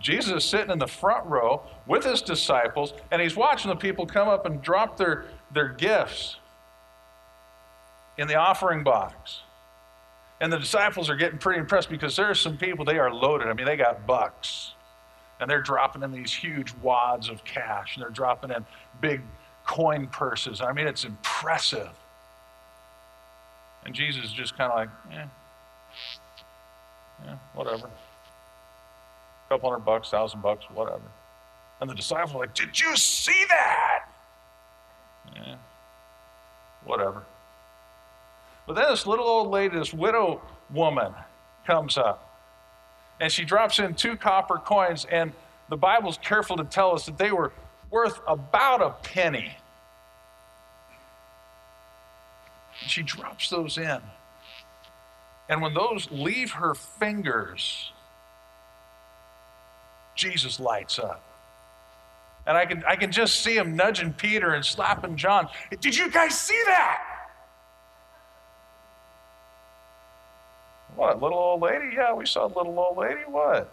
Jesus 0.00 0.32
is 0.32 0.44
sitting 0.44 0.70
in 0.70 0.78
the 0.78 0.86
front 0.86 1.26
row 1.26 1.62
with 1.86 2.04
his 2.04 2.22
disciples, 2.22 2.92
and 3.10 3.20
he's 3.20 3.34
watching 3.36 3.68
the 3.68 3.76
people 3.76 4.06
come 4.06 4.28
up 4.28 4.46
and 4.46 4.62
drop 4.62 4.96
their, 4.96 5.24
their 5.52 5.68
gifts 5.68 6.36
in 8.16 8.28
the 8.28 8.36
offering 8.36 8.84
box. 8.84 9.40
And 10.40 10.52
the 10.52 10.58
disciples 10.58 11.10
are 11.10 11.16
getting 11.16 11.38
pretty 11.38 11.58
impressed 11.58 11.90
because 11.90 12.14
there 12.14 12.26
are 12.26 12.34
some 12.34 12.56
people, 12.56 12.84
they 12.84 12.98
are 12.98 13.12
loaded. 13.12 13.48
I 13.48 13.54
mean, 13.54 13.66
they 13.66 13.76
got 13.76 14.06
bucks. 14.06 14.72
And 15.40 15.50
they're 15.50 15.62
dropping 15.62 16.02
in 16.02 16.12
these 16.12 16.32
huge 16.32 16.74
wads 16.82 17.28
of 17.28 17.44
cash, 17.44 17.96
and 17.96 18.02
they're 18.02 18.10
dropping 18.10 18.50
in 18.50 18.64
big 19.00 19.20
coin 19.66 20.06
purses. 20.08 20.60
I 20.60 20.72
mean, 20.72 20.86
it's 20.86 21.04
impressive. 21.04 21.90
And 23.84 23.94
Jesus 23.94 24.24
is 24.24 24.32
just 24.32 24.56
kind 24.56 24.72
of 24.72 24.78
like, 24.78 24.88
yeah, 25.10 25.26
yeah, 27.24 27.36
whatever. 27.54 27.88
Couple 29.48 29.70
hundred 29.70 29.84
bucks, 29.84 30.10
thousand 30.10 30.42
bucks, 30.42 30.66
whatever. 30.72 31.00
And 31.80 31.88
the 31.88 31.94
disciples 31.94 32.34
are 32.34 32.38
like, 32.38 32.54
Did 32.54 32.78
you 32.78 32.96
see 32.96 33.44
that? 33.48 34.04
Yeah, 35.34 35.56
whatever. 36.84 37.24
But 38.66 38.74
then 38.74 38.90
this 38.90 39.06
little 39.06 39.24
old 39.24 39.50
lady, 39.50 39.78
this 39.78 39.94
widow 39.94 40.42
woman, 40.70 41.14
comes 41.66 41.96
up. 41.96 42.24
And 43.20 43.32
she 43.32 43.44
drops 43.44 43.78
in 43.78 43.94
two 43.94 44.16
copper 44.16 44.58
coins, 44.58 45.06
and 45.10 45.32
the 45.70 45.76
Bible's 45.76 46.18
careful 46.18 46.56
to 46.58 46.64
tell 46.64 46.94
us 46.94 47.06
that 47.06 47.18
they 47.18 47.32
were 47.32 47.52
worth 47.90 48.20
about 48.26 48.82
a 48.82 48.90
penny. 48.90 49.56
She 52.86 53.02
drops 53.02 53.50
those 53.50 53.78
in. 53.78 54.00
And 55.48 55.62
when 55.62 55.74
those 55.74 56.08
leave 56.10 56.52
her 56.52 56.74
fingers, 56.74 57.92
Jesus 60.18 60.58
lights 60.58 60.98
up. 60.98 61.22
And 62.46 62.56
I 62.56 62.66
can, 62.66 62.82
I 62.86 62.96
can 62.96 63.12
just 63.12 63.42
see 63.42 63.56
him 63.56 63.76
nudging 63.76 64.12
Peter 64.12 64.54
and 64.54 64.64
slapping 64.64 65.16
John. 65.16 65.48
Did 65.80 65.96
you 65.96 66.10
guys 66.10 66.38
see 66.38 66.60
that? 66.66 67.02
What, 70.96 71.22
little 71.22 71.38
old 71.38 71.62
lady? 71.62 71.94
Yeah, 71.94 72.14
we 72.14 72.26
saw 72.26 72.46
a 72.46 72.48
little 72.48 72.76
old 72.78 72.96
lady. 72.96 73.20
What? 73.26 73.72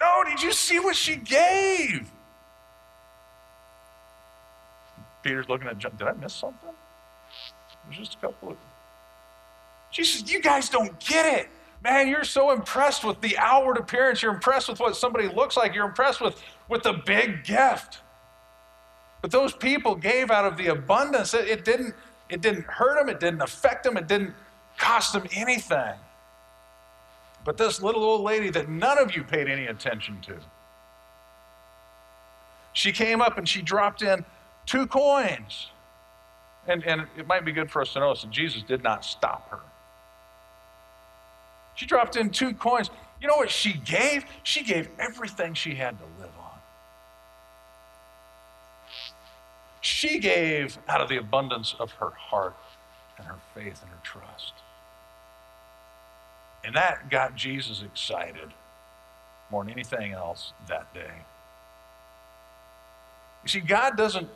No, 0.00 0.22
did 0.24 0.40
you 0.40 0.52
see 0.52 0.78
what 0.78 0.94
she 0.94 1.16
gave? 1.16 2.08
Peter's 5.22 5.48
looking 5.48 5.66
at 5.66 5.78
John. 5.78 5.92
Did 5.98 6.06
I 6.06 6.12
miss 6.12 6.34
something? 6.34 6.70
There's 7.86 7.98
just 7.98 8.14
a 8.14 8.18
couple 8.18 8.50
of. 8.50 8.56
She 9.90 10.04
says, 10.04 10.30
You 10.30 10.40
guys 10.40 10.68
don't 10.68 10.98
get 11.00 11.40
it. 11.40 11.48
Man, 11.82 12.08
you're 12.08 12.24
so 12.24 12.50
impressed 12.50 13.04
with 13.04 13.20
the 13.20 13.36
outward 13.38 13.76
appearance. 13.76 14.22
You're 14.22 14.34
impressed 14.34 14.68
with 14.68 14.80
what 14.80 14.96
somebody 14.96 15.28
looks 15.28 15.56
like. 15.56 15.74
You're 15.74 15.86
impressed 15.86 16.20
with, 16.20 16.42
with 16.68 16.82
the 16.82 16.94
big 17.04 17.44
gift. 17.44 18.00
But 19.22 19.30
those 19.30 19.52
people 19.52 19.94
gave 19.94 20.30
out 20.30 20.44
of 20.44 20.56
the 20.56 20.68
abundance. 20.68 21.34
It, 21.34 21.48
it, 21.48 21.64
didn't, 21.64 21.94
it 22.28 22.40
didn't 22.40 22.64
hurt 22.64 22.98
them, 22.98 23.08
it 23.08 23.20
didn't 23.20 23.42
affect 23.42 23.84
them, 23.84 23.96
it 23.96 24.08
didn't 24.08 24.34
cost 24.78 25.12
them 25.12 25.26
anything. 25.32 25.94
But 27.44 27.56
this 27.56 27.80
little 27.80 28.02
old 28.02 28.22
lady 28.22 28.50
that 28.50 28.68
none 28.68 28.98
of 28.98 29.14
you 29.14 29.22
paid 29.22 29.48
any 29.48 29.66
attention 29.66 30.20
to, 30.22 30.36
she 32.72 32.92
came 32.92 33.20
up 33.20 33.38
and 33.38 33.48
she 33.48 33.62
dropped 33.62 34.02
in 34.02 34.24
two 34.66 34.86
coins. 34.86 35.70
And, 36.66 36.84
and 36.84 37.06
it 37.16 37.26
might 37.26 37.44
be 37.44 37.52
good 37.52 37.70
for 37.70 37.80
us 37.80 37.92
to 37.92 38.00
notice 38.00 38.22
that 38.22 38.30
Jesus 38.30 38.62
did 38.62 38.82
not 38.82 39.04
stop 39.04 39.50
her. 39.50 39.60
She 41.76 41.86
dropped 41.86 42.16
in 42.16 42.30
two 42.30 42.52
coins. 42.54 42.90
You 43.20 43.28
know 43.28 43.36
what 43.36 43.50
she 43.50 43.74
gave? 43.74 44.24
She 44.42 44.64
gave 44.64 44.88
everything 44.98 45.54
she 45.54 45.74
had 45.74 45.96
to 45.98 46.04
live 46.20 46.32
on. 46.38 46.58
She 49.80 50.18
gave 50.18 50.78
out 50.88 51.00
of 51.00 51.08
the 51.08 51.18
abundance 51.18 51.74
of 51.78 51.92
her 51.92 52.10
heart 52.10 52.56
and 53.18 53.26
her 53.26 53.36
faith 53.54 53.80
and 53.82 53.90
her 53.90 54.00
trust. 54.02 54.52
And 56.64 56.74
that 56.74 57.08
got 57.10 57.36
Jesus 57.36 57.82
excited 57.82 58.52
more 59.50 59.62
than 59.62 59.72
anything 59.72 60.12
else 60.12 60.52
that 60.68 60.92
day. 60.92 61.22
You 63.44 63.48
see, 63.48 63.60
God 63.60 63.96
doesn't 63.96 64.28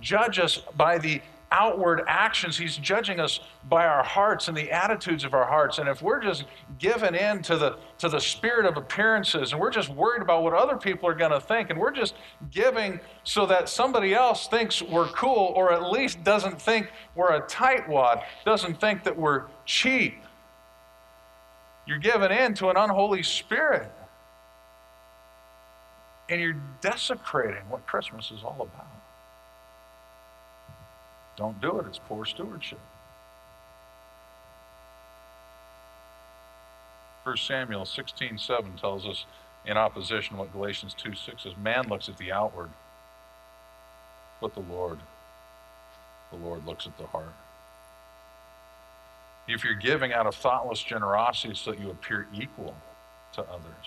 judge 0.00 0.40
us 0.40 0.58
by 0.76 0.98
the 0.98 1.20
outward 1.52 2.02
actions. 2.08 2.58
He's 2.58 2.76
judging 2.76 3.20
us 3.20 3.40
by 3.68 3.86
our 3.86 4.02
hearts 4.02 4.48
and 4.48 4.56
the 4.56 4.70
attitudes 4.70 5.24
of 5.24 5.34
our 5.34 5.46
hearts. 5.46 5.78
And 5.78 5.88
if 5.88 6.02
we're 6.02 6.20
just 6.20 6.44
given 6.78 7.14
in 7.14 7.42
to 7.42 7.56
the, 7.56 7.78
to 7.98 8.08
the 8.08 8.20
spirit 8.20 8.66
of 8.66 8.76
appearances 8.76 9.52
and 9.52 9.60
we're 9.60 9.70
just 9.70 9.88
worried 9.88 10.22
about 10.22 10.42
what 10.42 10.54
other 10.54 10.76
people 10.76 11.08
are 11.08 11.14
going 11.14 11.30
to 11.30 11.40
think 11.40 11.70
and 11.70 11.78
we're 11.78 11.92
just 11.92 12.14
giving 12.50 13.00
so 13.24 13.46
that 13.46 13.68
somebody 13.68 14.14
else 14.14 14.48
thinks 14.48 14.82
we're 14.82 15.08
cool 15.08 15.52
or 15.56 15.72
at 15.72 15.90
least 15.90 16.22
doesn't 16.24 16.60
think 16.60 16.90
we're 17.14 17.34
a 17.34 17.42
tightwad, 17.42 18.22
doesn't 18.44 18.80
think 18.80 19.04
that 19.04 19.16
we're 19.16 19.44
cheap, 19.64 20.22
you're 21.86 21.98
given 21.98 22.32
in 22.32 22.54
to 22.54 22.68
an 22.68 22.76
unholy 22.76 23.22
spirit. 23.22 23.90
And 26.28 26.40
you're 26.40 26.60
desecrating 26.80 27.62
what 27.68 27.86
Christmas 27.86 28.32
is 28.32 28.42
all 28.42 28.56
about. 28.60 28.95
Don't 31.36 31.60
do 31.60 31.78
it. 31.78 31.86
It's 31.86 31.98
poor 31.98 32.24
stewardship. 32.24 32.80
1 37.24 37.36
Samuel 37.38 37.84
16 37.84 38.38
7 38.38 38.76
tells 38.76 39.04
us 39.04 39.26
in 39.66 39.76
opposition 39.76 40.36
what 40.36 40.52
Galatians 40.52 40.94
2 40.94 41.14
6 41.14 41.42
says 41.42 41.56
man 41.56 41.88
looks 41.88 42.08
at 42.08 42.16
the 42.18 42.30
outward, 42.30 42.70
but 44.40 44.54
the 44.54 44.60
Lord, 44.60 45.00
the 46.30 46.38
Lord 46.38 46.64
looks 46.64 46.86
at 46.86 46.96
the 46.98 47.06
heart. 47.06 47.34
If 49.48 49.64
you're 49.64 49.74
giving 49.74 50.12
out 50.12 50.26
of 50.26 50.34
thoughtless 50.36 50.80
generosity 50.80 51.54
so 51.54 51.72
that 51.72 51.80
you 51.80 51.90
appear 51.90 52.26
equal 52.32 52.76
to 53.34 53.42
others, 53.42 53.86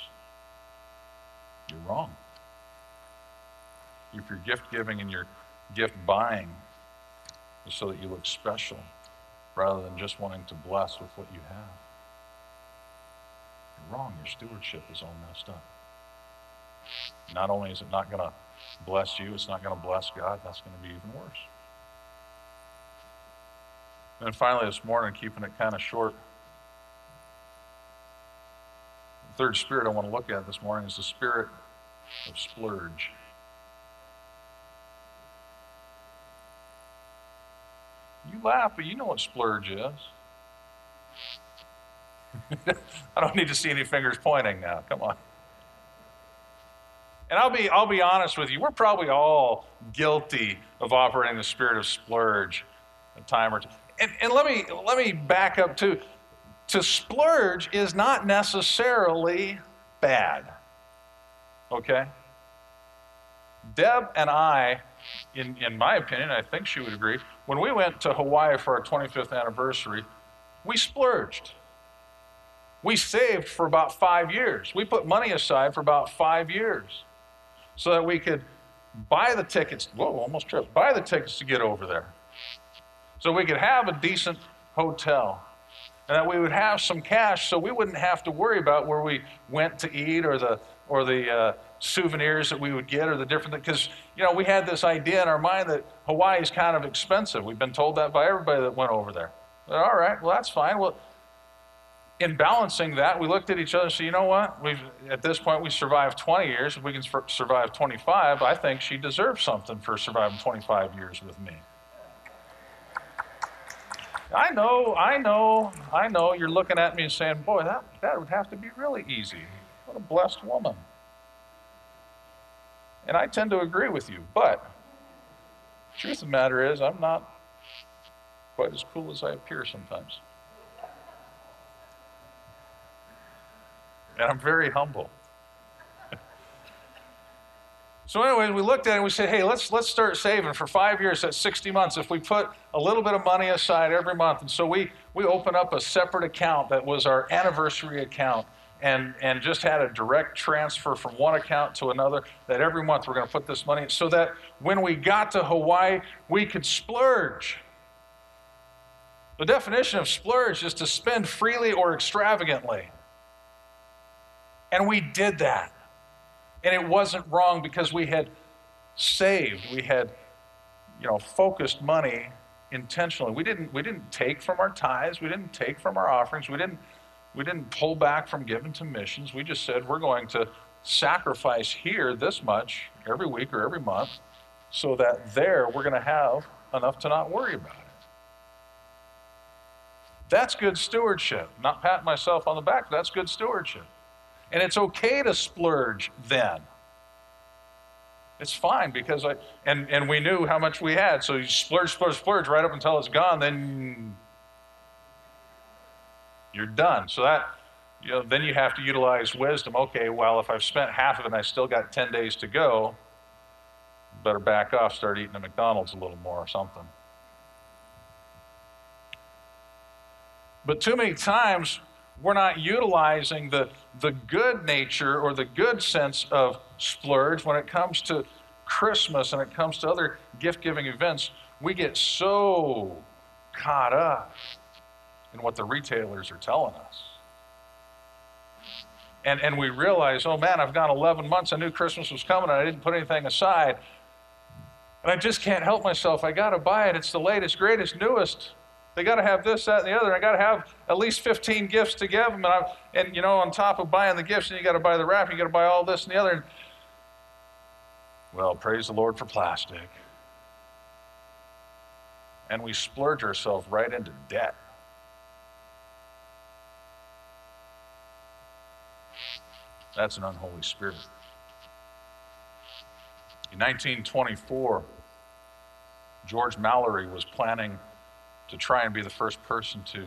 you're 1.70 1.80
wrong. 1.88 2.14
If 4.14 4.30
you're 4.30 4.40
gift 4.40 4.70
giving 4.70 5.00
and 5.00 5.10
you're 5.10 5.28
gift 5.76 5.94
buying 6.06 6.50
so 7.70 7.92
that 7.92 8.02
you 8.02 8.08
look 8.08 8.26
special 8.26 8.80
rather 9.56 9.82
than 9.82 9.98
just 9.98 10.20
wanting 10.20 10.46
to 10.46 10.54
bless 10.54 11.00
with 11.00 11.10
what 11.16 11.28
you 11.34 11.40
have. 11.50 11.70
You're 13.78 13.98
wrong. 13.98 14.14
Your 14.18 14.28
stewardship 14.28 14.84
is 14.92 15.02
all 15.02 15.14
messed 15.28 15.50
up. 15.50 15.64
Not 17.34 17.50
only 17.50 17.72
is 17.72 17.82
it 17.82 17.92
not 17.92 18.10
going 18.10 18.22
to 18.22 18.32
bless 18.86 19.20
you, 19.20 19.34
it's 19.34 19.48
not 19.48 19.64
going 19.64 19.76
to 19.76 19.82
bless 19.82 20.12
God, 20.16 20.40
that's 20.44 20.62
going 20.62 20.76
to 20.76 20.82
be 20.82 20.90
even 20.90 21.14
worse. 21.14 21.38
And 24.22 24.36
finally, 24.36 24.66
this 24.66 24.84
morning, 24.84 25.14
keeping 25.14 25.44
it 25.44 25.52
kind 25.58 25.74
of 25.74 25.82
short, 25.82 26.14
the 29.30 29.38
third 29.38 29.56
spirit 29.56 29.88
I 29.88 29.90
want 29.90 30.08
to 30.08 30.12
look 30.12 30.30
at 30.30 30.46
this 30.46 30.62
morning 30.62 30.88
is 30.90 30.98
the 30.98 31.04
spirit 31.04 31.48
of 32.30 32.38
splurge. 32.38 33.12
Laugh, 38.44 38.74
but 38.76 38.86
you 38.86 38.96
know 38.96 39.06
what 39.06 39.20
splurge 39.20 39.70
is. 39.72 39.94
I 43.18 43.22
don't 43.22 43.36
need 43.36 43.48
to 43.48 43.56
see 43.56 43.70
any 43.70 43.84
fingers 43.84 44.18
pointing 44.22 44.62
now. 44.62 44.84
Come 44.88 45.02
on. 45.02 45.16
And 47.30 47.38
I'll 47.38 47.50
be, 47.50 47.70
I'll 47.70 47.86
be 47.86 48.02
honest 48.02 48.38
with 48.38 48.50
you, 48.50 48.60
we're 48.60 48.72
probably 48.72 49.10
all 49.10 49.68
guilty 49.94 50.58
of 50.82 50.94
operating 50.94 51.38
the 51.38 51.44
spirit 51.44 51.78
of 51.78 51.86
splurge 51.86 52.66
a 53.18 53.22
time 53.22 53.54
or 53.54 53.60
two. 53.60 53.70
And, 54.00 54.12
and 54.22 54.34
let, 54.34 54.46
me, 54.46 54.66
let 54.86 54.98
me 54.98 55.12
back 55.12 55.60
up 55.60 55.78
too. 55.78 56.00
To 56.70 56.82
splurge 56.84 57.70
is 57.74 57.94
not 57.94 58.26
necessarily 58.26 59.60
bad. 60.02 60.46
Okay? 61.72 62.06
Deb 63.76 64.10
and 64.16 64.30
I, 64.30 64.82
in, 65.36 65.58
in 65.66 65.78
my 65.78 65.98
opinion, 65.98 66.32
I 66.32 66.42
think 66.42 66.66
she 66.66 66.80
would 66.80 66.94
agree, 66.94 67.20
when 67.50 67.60
we 67.60 67.72
went 67.72 68.00
to 68.02 68.14
Hawaii 68.14 68.60
for 68.60 68.76
our 68.76 68.84
25th 68.84 69.36
anniversary, 69.36 70.06
we 70.64 70.78
splurged. 70.78 71.54
We 72.84 72.96
saved 72.96 73.48
for 73.48 73.66
about 73.66 74.00
five 74.00 74.32
years. 74.32 74.72
We 74.76 74.86
put 74.86 75.08
money 75.08 75.32
aside 75.32 75.74
for 75.74 75.80
about 75.80 76.12
five 76.12 76.52
years 76.52 77.06
so 77.76 77.90
that 77.90 78.06
we 78.06 78.20
could 78.20 78.44
buy 79.10 79.34
the 79.34 79.42
tickets. 79.42 79.90
Whoa, 79.96 80.16
almost 80.16 80.48
tripped. 80.48 80.76
Buy 80.76 80.94
the 80.94 81.02
tickets 81.02 81.40
to 81.40 81.46
get 81.46 81.60
over 81.60 81.88
there. 81.88 82.06
So 83.18 83.32
we 83.32 83.46
could 83.46 83.58
have 83.58 83.88
a 83.88 83.94
decent 83.94 84.38
hotel 84.76 85.44
and 86.08 86.18
that 86.18 86.28
we 86.28 86.38
would 86.40 86.52
have 86.52 86.80
some 86.80 87.02
cash 87.02 87.50
so 87.50 87.58
we 87.58 87.72
wouldn't 87.72 87.98
have 87.98 88.22
to 88.26 88.32
worry 88.32 88.60
about 88.60 88.86
where 88.86 89.02
we 89.02 89.22
went 89.50 89.80
to 89.80 89.92
eat 89.92 90.24
or 90.24 90.38
the, 90.38 90.60
or 90.90 91.06
the, 91.06 91.32
uh, 91.32 91.54
souvenirs 91.80 92.50
that 92.50 92.60
we 92.60 92.74
would 92.74 92.88
get 92.88 93.08
or 93.08 93.18
the 93.18 93.26
different 93.26 93.64
because 93.64 93.90
you 94.18 94.24
know 94.24 94.34
we 94.34 94.44
had 94.44 94.68
this 94.68 94.84
idea 94.84 95.22
in 95.22 95.28
our 95.28 95.40
mind 95.40 95.70
that 95.70 95.86
hawaii 96.06 96.42
is 96.42 96.52
kind 96.52 96.76
of 96.76 96.84
expensive. 96.84 97.44
We've 97.44 97.60
been 97.60 97.74
told 97.74 97.96
that 97.96 98.12
by 98.12 98.28
everybody 98.28 98.62
that 98.62 98.76
went 98.76 98.92
over 98.92 99.12
there. 99.12 99.32
But, 99.68 99.78
all 99.78 99.98
right 99.98 100.22
well 100.22 100.36
that's 100.36 100.50
fine. 100.50 100.78
Well 100.78 100.96
in 102.20 102.36
balancing 102.36 102.96
that 102.96 103.18
we 103.18 103.28
looked 103.28 103.50
at 103.50 103.60
each 103.60 103.74
other 103.74 103.86
and 103.86 103.94
said 103.94 104.04
you 104.04 104.12
know 104.12 104.26
what? 104.26 104.62
We've 104.62 104.80
at 105.10 105.22
this 105.22 105.40
point 105.40 105.64
we 105.64 105.70
survived 105.70 106.18
20 106.18 106.48
years. 106.48 106.76
If 106.76 106.84
we 106.84 106.92
can 106.92 107.02
survive 107.28 107.72
25 107.72 108.42
i 108.42 108.56
think 108.56 108.82
she 108.82 108.98
deserves 108.98 109.42
something 109.42 109.80
for 109.80 109.98
surviving 109.98 110.38
25 110.40 110.96
years 110.96 111.22
with 111.26 111.40
me. 111.40 111.54
I 114.36 114.52
know, 114.52 114.94
I 114.96 115.18
know, 115.18 115.72
I 115.92 116.08
know 116.08 116.34
you're 116.34 116.52
looking 116.52 116.78
at 116.78 116.96
me 116.96 117.02
and 117.02 117.12
saying, 117.12 117.42
boy, 117.48 117.64
that, 117.64 117.84
that 118.02 118.20
would 118.20 118.30
have 118.30 118.48
to 118.52 118.56
be 118.56 118.68
really 118.78 119.04
easy. 119.08 119.40
What 119.90 119.98
a 119.98 120.02
blessed 120.02 120.44
woman. 120.44 120.76
And 123.08 123.18
I 123.18 123.26
tend 123.26 123.50
to 123.50 123.62
agree 123.62 123.90
with 123.90 124.08
you, 124.08 124.24
but 124.36 124.70
truth 125.98 126.18
of 126.18 126.20
the 126.20 126.26
matter 126.28 126.72
is, 126.72 126.80
I'm 126.80 127.02
not 127.02 127.28
quite 128.56 128.72
as 128.72 128.86
cool 128.94 129.10
as 129.10 129.24
I 129.24 129.32
appear 129.32 129.66
sometimes. 129.66 130.20
And 134.20 134.30
I'm 134.30 134.38
very 134.38 134.70
humble. 134.70 135.10
so, 138.06 138.22
anyway, 138.22 138.52
we 138.52 138.62
looked 138.62 138.86
at 138.86 138.92
it 138.92 138.96
and 138.98 139.04
we 139.04 139.10
said, 139.10 139.30
hey, 139.30 139.42
let's, 139.42 139.72
let's 139.72 139.90
start 139.90 140.18
saving 140.18 140.54
for 140.54 140.68
five 140.68 141.02
years, 141.02 141.24
that's 141.24 141.38
60 141.38 141.72
months. 141.72 141.98
If 141.98 142.12
we 142.12 142.20
put 142.20 142.48
a 142.76 142.80
little 142.80 143.02
bit 143.02 143.16
of 143.16 143.26
money 143.26 143.48
aside 143.48 143.92
every 143.92 144.14
month, 144.14 144.42
and 144.42 144.52
so 144.52 144.68
we, 144.68 144.92
we 145.16 145.24
opened 145.24 145.56
up 145.56 145.74
a 145.74 145.82
separate 145.82 146.26
account 146.26 146.70
that 146.70 146.86
was 146.86 147.08
our 147.08 147.26
anniversary 147.32 148.04
account 148.04 148.46
and, 148.82 149.14
and 149.22 149.42
just 149.42 149.62
had 149.62 149.82
a 149.82 149.90
direct 149.90 150.38
transfer 150.38 150.96
from 150.96 151.16
one 151.16 151.36
account 151.36 151.76
to 151.76 151.92
another 151.92 152.24
that 152.48 152.62
every 152.62 152.84
month 152.84 153.08
we're 153.08 153.14
going 153.14 153.26
to 153.26 153.32
put 153.32 153.46
this 153.46 153.66
money 153.66 153.86
so 153.90 154.08
that 154.10 154.34
when 154.60 154.82
we 154.82 154.96
got 154.96 155.32
to 155.32 155.44
Hawaii, 155.44 156.00
we 156.30 156.46
could 156.46 156.66
splurge. 156.66 157.58
The 159.38 159.46
definition 159.46 160.00
of 160.00 160.08
splurge 160.08 160.64
is 160.64 160.74
to 160.76 160.88
spend 160.88 161.28
freely 161.28 161.72
or 161.72 161.94
extravagantly. 161.94 162.90
And 164.72 164.88
we 164.88 165.02
did 165.02 165.40
that. 165.40 165.74
And 166.64 166.76
it 166.76 166.88
wasn't 166.88 167.26
wrong 167.30 167.62
because 167.62 167.94
we 167.94 168.06
had 168.06 168.30
saved, 168.96 169.62
we 169.74 169.82
had 169.82 170.12
you 171.02 171.08
know, 171.08 171.18
focused 171.18 171.82
money 171.82 172.28
intentionally. 172.72 173.32
We 173.32 173.44
didn't, 173.44 173.74
we 173.74 173.82
didn't 173.82 174.12
take 174.12 174.42
from 174.42 174.60
our 174.60 174.70
tithes, 174.70 175.22
we 175.22 175.30
didn't 175.30 175.54
take 175.54 175.80
from 175.80 175.98
our 175.98 176.10
offerings, 176.10 176.50
we 176.50 176.58
didn't 176.58 176.80
we 177.36 177.44
didn't 177.44 177.70
pull 177.72 177.96
back 177.96 178.28
from 178.28 178.44
giving 178.44 178.74
to 178.74 178.86
missions. 178.86 179.34
We 179.34 179.44
just 179.44 179.64
said 179.66 179.88
we're 179.88 180.00
going 180.00 180.28
to 180.30 180.48
sacrifice 180.84 181.72
here 181.72 182.16
this 182.16 182.44
much 182.44 182.90
every 183.08 183.28
week 183.28 183.54
or 183.54 183.64
every 183.64 183.80
month 183.80 184.10
so 184.72 184.96
that 184.96 185.34
there 185.34 185.68
we're 185.68 185.84
going 185.84 185.94
to 185.94 186.02
have 186.02 186.46
enough 186.74 187.00
to 187.00 187.10
not 187.10 187.32
worry 187.32 187.56
about 187.56 187.76
it. 187.76 187.86
That's 190.30 190.54
good 190.56 190.78
stewardship. 190.78 191.50
Not 191.62 191.82
pat 191.82 192.04
myself 192.04 192.48
on 192.48 192.56
the 192.56 192.62
back, 192.62 192.90
that's 192.92 193.10
good 193.10 193.30
stewardship. 193.30 193.86
And 194.52 194.64
it's 194.64 194.78
okay 194.78 195.24
to 195.24 195.34
splurge 195.34 196.12
then. 196.28 196.62
It's 198.40 198.54
fine 198.54 198.92
because 198.92 199.26
I, 199.26 199.36
and, 199.66 199.90
and 199.90 200.08
we 200.08 200.20
knew 200.20 200.46
how 200.46 200.58
much 200.58 200.82
we 200.82 200.94
had. 200.94 201.24
So 201.24 201.36
you 201.36 201.46
splurge, 201.46 201.92
splurge, 201.92 202.16
splurge 202.16 202.48
right 202.48 202.64
up 202.64 202.74
until 202.74 202.98
it's 202.98 203.10
gone. 203.10 203.40
Then 203.40 204.16
you're 206.54 206.66
done. 206.66 207.08
So 207.08 207.24
that, 207.24 207.48
you 208.04 208.10
know, 208.10 208.24
then 208.24 208.44
you 208.44 208.54
have 208.54 208.74
to 208.76 208.82
utilize 208.82 209.36
wisdom. 209.36 209.76
Okay, 209.76 210.10
well, 210.10 210.40
if 210.40 210.50
I've 210.50 210.64
spent 210.64 210.92
half 210.92 211.20
of 211.20 211.26
it 211.26 211.28
and 211.28 211.36
I 211.36 211.42
still 211.42 211.68
got 211.68 211.92
10 211.92 212.12
days 212.12 212.36
to 212.38 212.48
go, 212.48 212.96
better 214.24 214.40
back 214.40 214.74
off, 214.74 214.94
start 214.94 215.18
eating 215.18 215.36
at 215.36 215.42
McDonald's 215.42 215.94
a 215.94 215.98
little 215.98 216.18
more 216.18 216.38
or 216.38 216.48
something. 216.48 216.84
But 220.66 220.82
too 220.82 220.96
many 220.96 221.14
times, 221.14 221.80
we're 222.22 222.34
not 222.34 222.60
utilizing 222.60 223.50
the, 223.50 223.70
the 224.02 224.12
good 224.12 224.66
nature 224.66 225.20
or 225.20 225.34
the 225.34 225.46
good 225.46 225.82
sense 225.82 226.26
of 226.32 226.60
splurge 226.78 227.46
when 227.46 227.56
it 227.56 227.66
comes 227.68 228.02
to 228.04 228.26
Christmas 228.66 229.34
and 229.34 229.42
it 229.42 229.54
comes 229.54 229.78
to 229.80 229.90
other 229.90 230.20
gift 230.40 230.62
giving 230.62 230.86
events. 230.86 231.32
We 231.62 231.74
get 231.74 231.96
so 231.98 232.98
caught 233.54 233.94
up 233.94 234.34
in 235.34 235.42
what 235.42 235.56
the 235.56 235.64
retailers 235.64 236.32
are 236.32 236.38
telling 236.38 236.74
us. 236.76 237.04
And, 239.26 239.42
and 239.42 239.58
we 239.58 239.70
realize, 239.70 240.26
oh 240.26 240.38
man, 240.38 240.60
I've 240.60 240.74
gone 240.74 240.90
11 240.90 241.28
months. 241.28 241.52
I 241.52 241.58
knew 241.58 241.72
Christmas 241.72 242.12
was 242.12 242.24
coming 242.24 242.50
and 242.50 242.60
I 242.60 242.66
didn't 242.66 242.82
put 242.82 242.94
anything 242.94 243.26
aside. 243.26 243.78
And 245.04 245.12
I 245.12 245.16
just 245.16 245.42
can't 245.42 245.64
help 245.64 245.84
myself. 245.84 246.24
I 246.24 246.32
got 246.32 246.52
to 246.52 246.60
buy 246.60 246.90
it. 246.90 246.96
It's 246.96 247.12
the 247.12 247.20
latest, 247.20 247.58
greatest, 247.58 248.00
newest. 248.00 248.52
They 248.96 249.04
got 249.04 249.16
to 249.16 249.24
have 249.24 249.44
this, 249.44 249.66
that, 249.66 249.80
and 249.80 249.88
the 249.88 249.94
other. 249.94 250.14
I 250.14 250.20
got 250.20 250.34
to 250.34 250.38
have 250.38 250.74
at 250.90 250.98
least 250.98 251.22
15 251.22 251.68
gifts 251.68 251.94
to 251.96 252.08
give 252.08 252.26
them. 252.26 252.44
And, 252.44 252.48
I, 252.48 252.74
and 252.94 253.16
you 253.16 253.22
know, 253.22 253.38
on 253.38 253.52
top 253.52 253.80
of 253.80 253.90
buying 253.92 254.16
the 254.16 254.24
gifts, 254.24 254.50
and 254.50 254.58
you 254.58 254.64
got 254.64 254.74
to 254.74 254.80
buy 254.80 254.98
the 254.98 255.06
wrap, 255.06 255.32
you 255.32 255.38
got 255.38 255.44
to 255.44 255.50
buy 255.50 255.66
all 255.66 255.86
this 255.86 256.04
and 256.04 256.12
the 256.12 256.18
other. 256.18 256.44
Well, 258.34 258.56
praise 258.56 258.88
the 258.88 258.94
Lord 258.94 259.18
for 259.18 259.26
plastic. 259.26 259.90
And 262.50 262.62
we 262.64 262.74
splurge 262.74 263.24
ourselves 263.24 263.68
right 263.70 263.94
into 263.94 264.12
debt. 264.28 264.56
That's 269.96 270.18
an 270.18 270.24
unholy 270.24 270.62
spirit. 270.62 270.96
In 273.52 273.60
1924, 273.60 274.84
George 276.28 276.58
Mallory 276.58 277.08
was 277.08 277.26
planning 277.26 277.80
to 278.50 278.58
try 278.58 278.84
and 278.84 278.94
be 278.94 279.02
the 279.02 279.10
first 279.10 279.42
person 279.44 279.82
to 279.94 280.06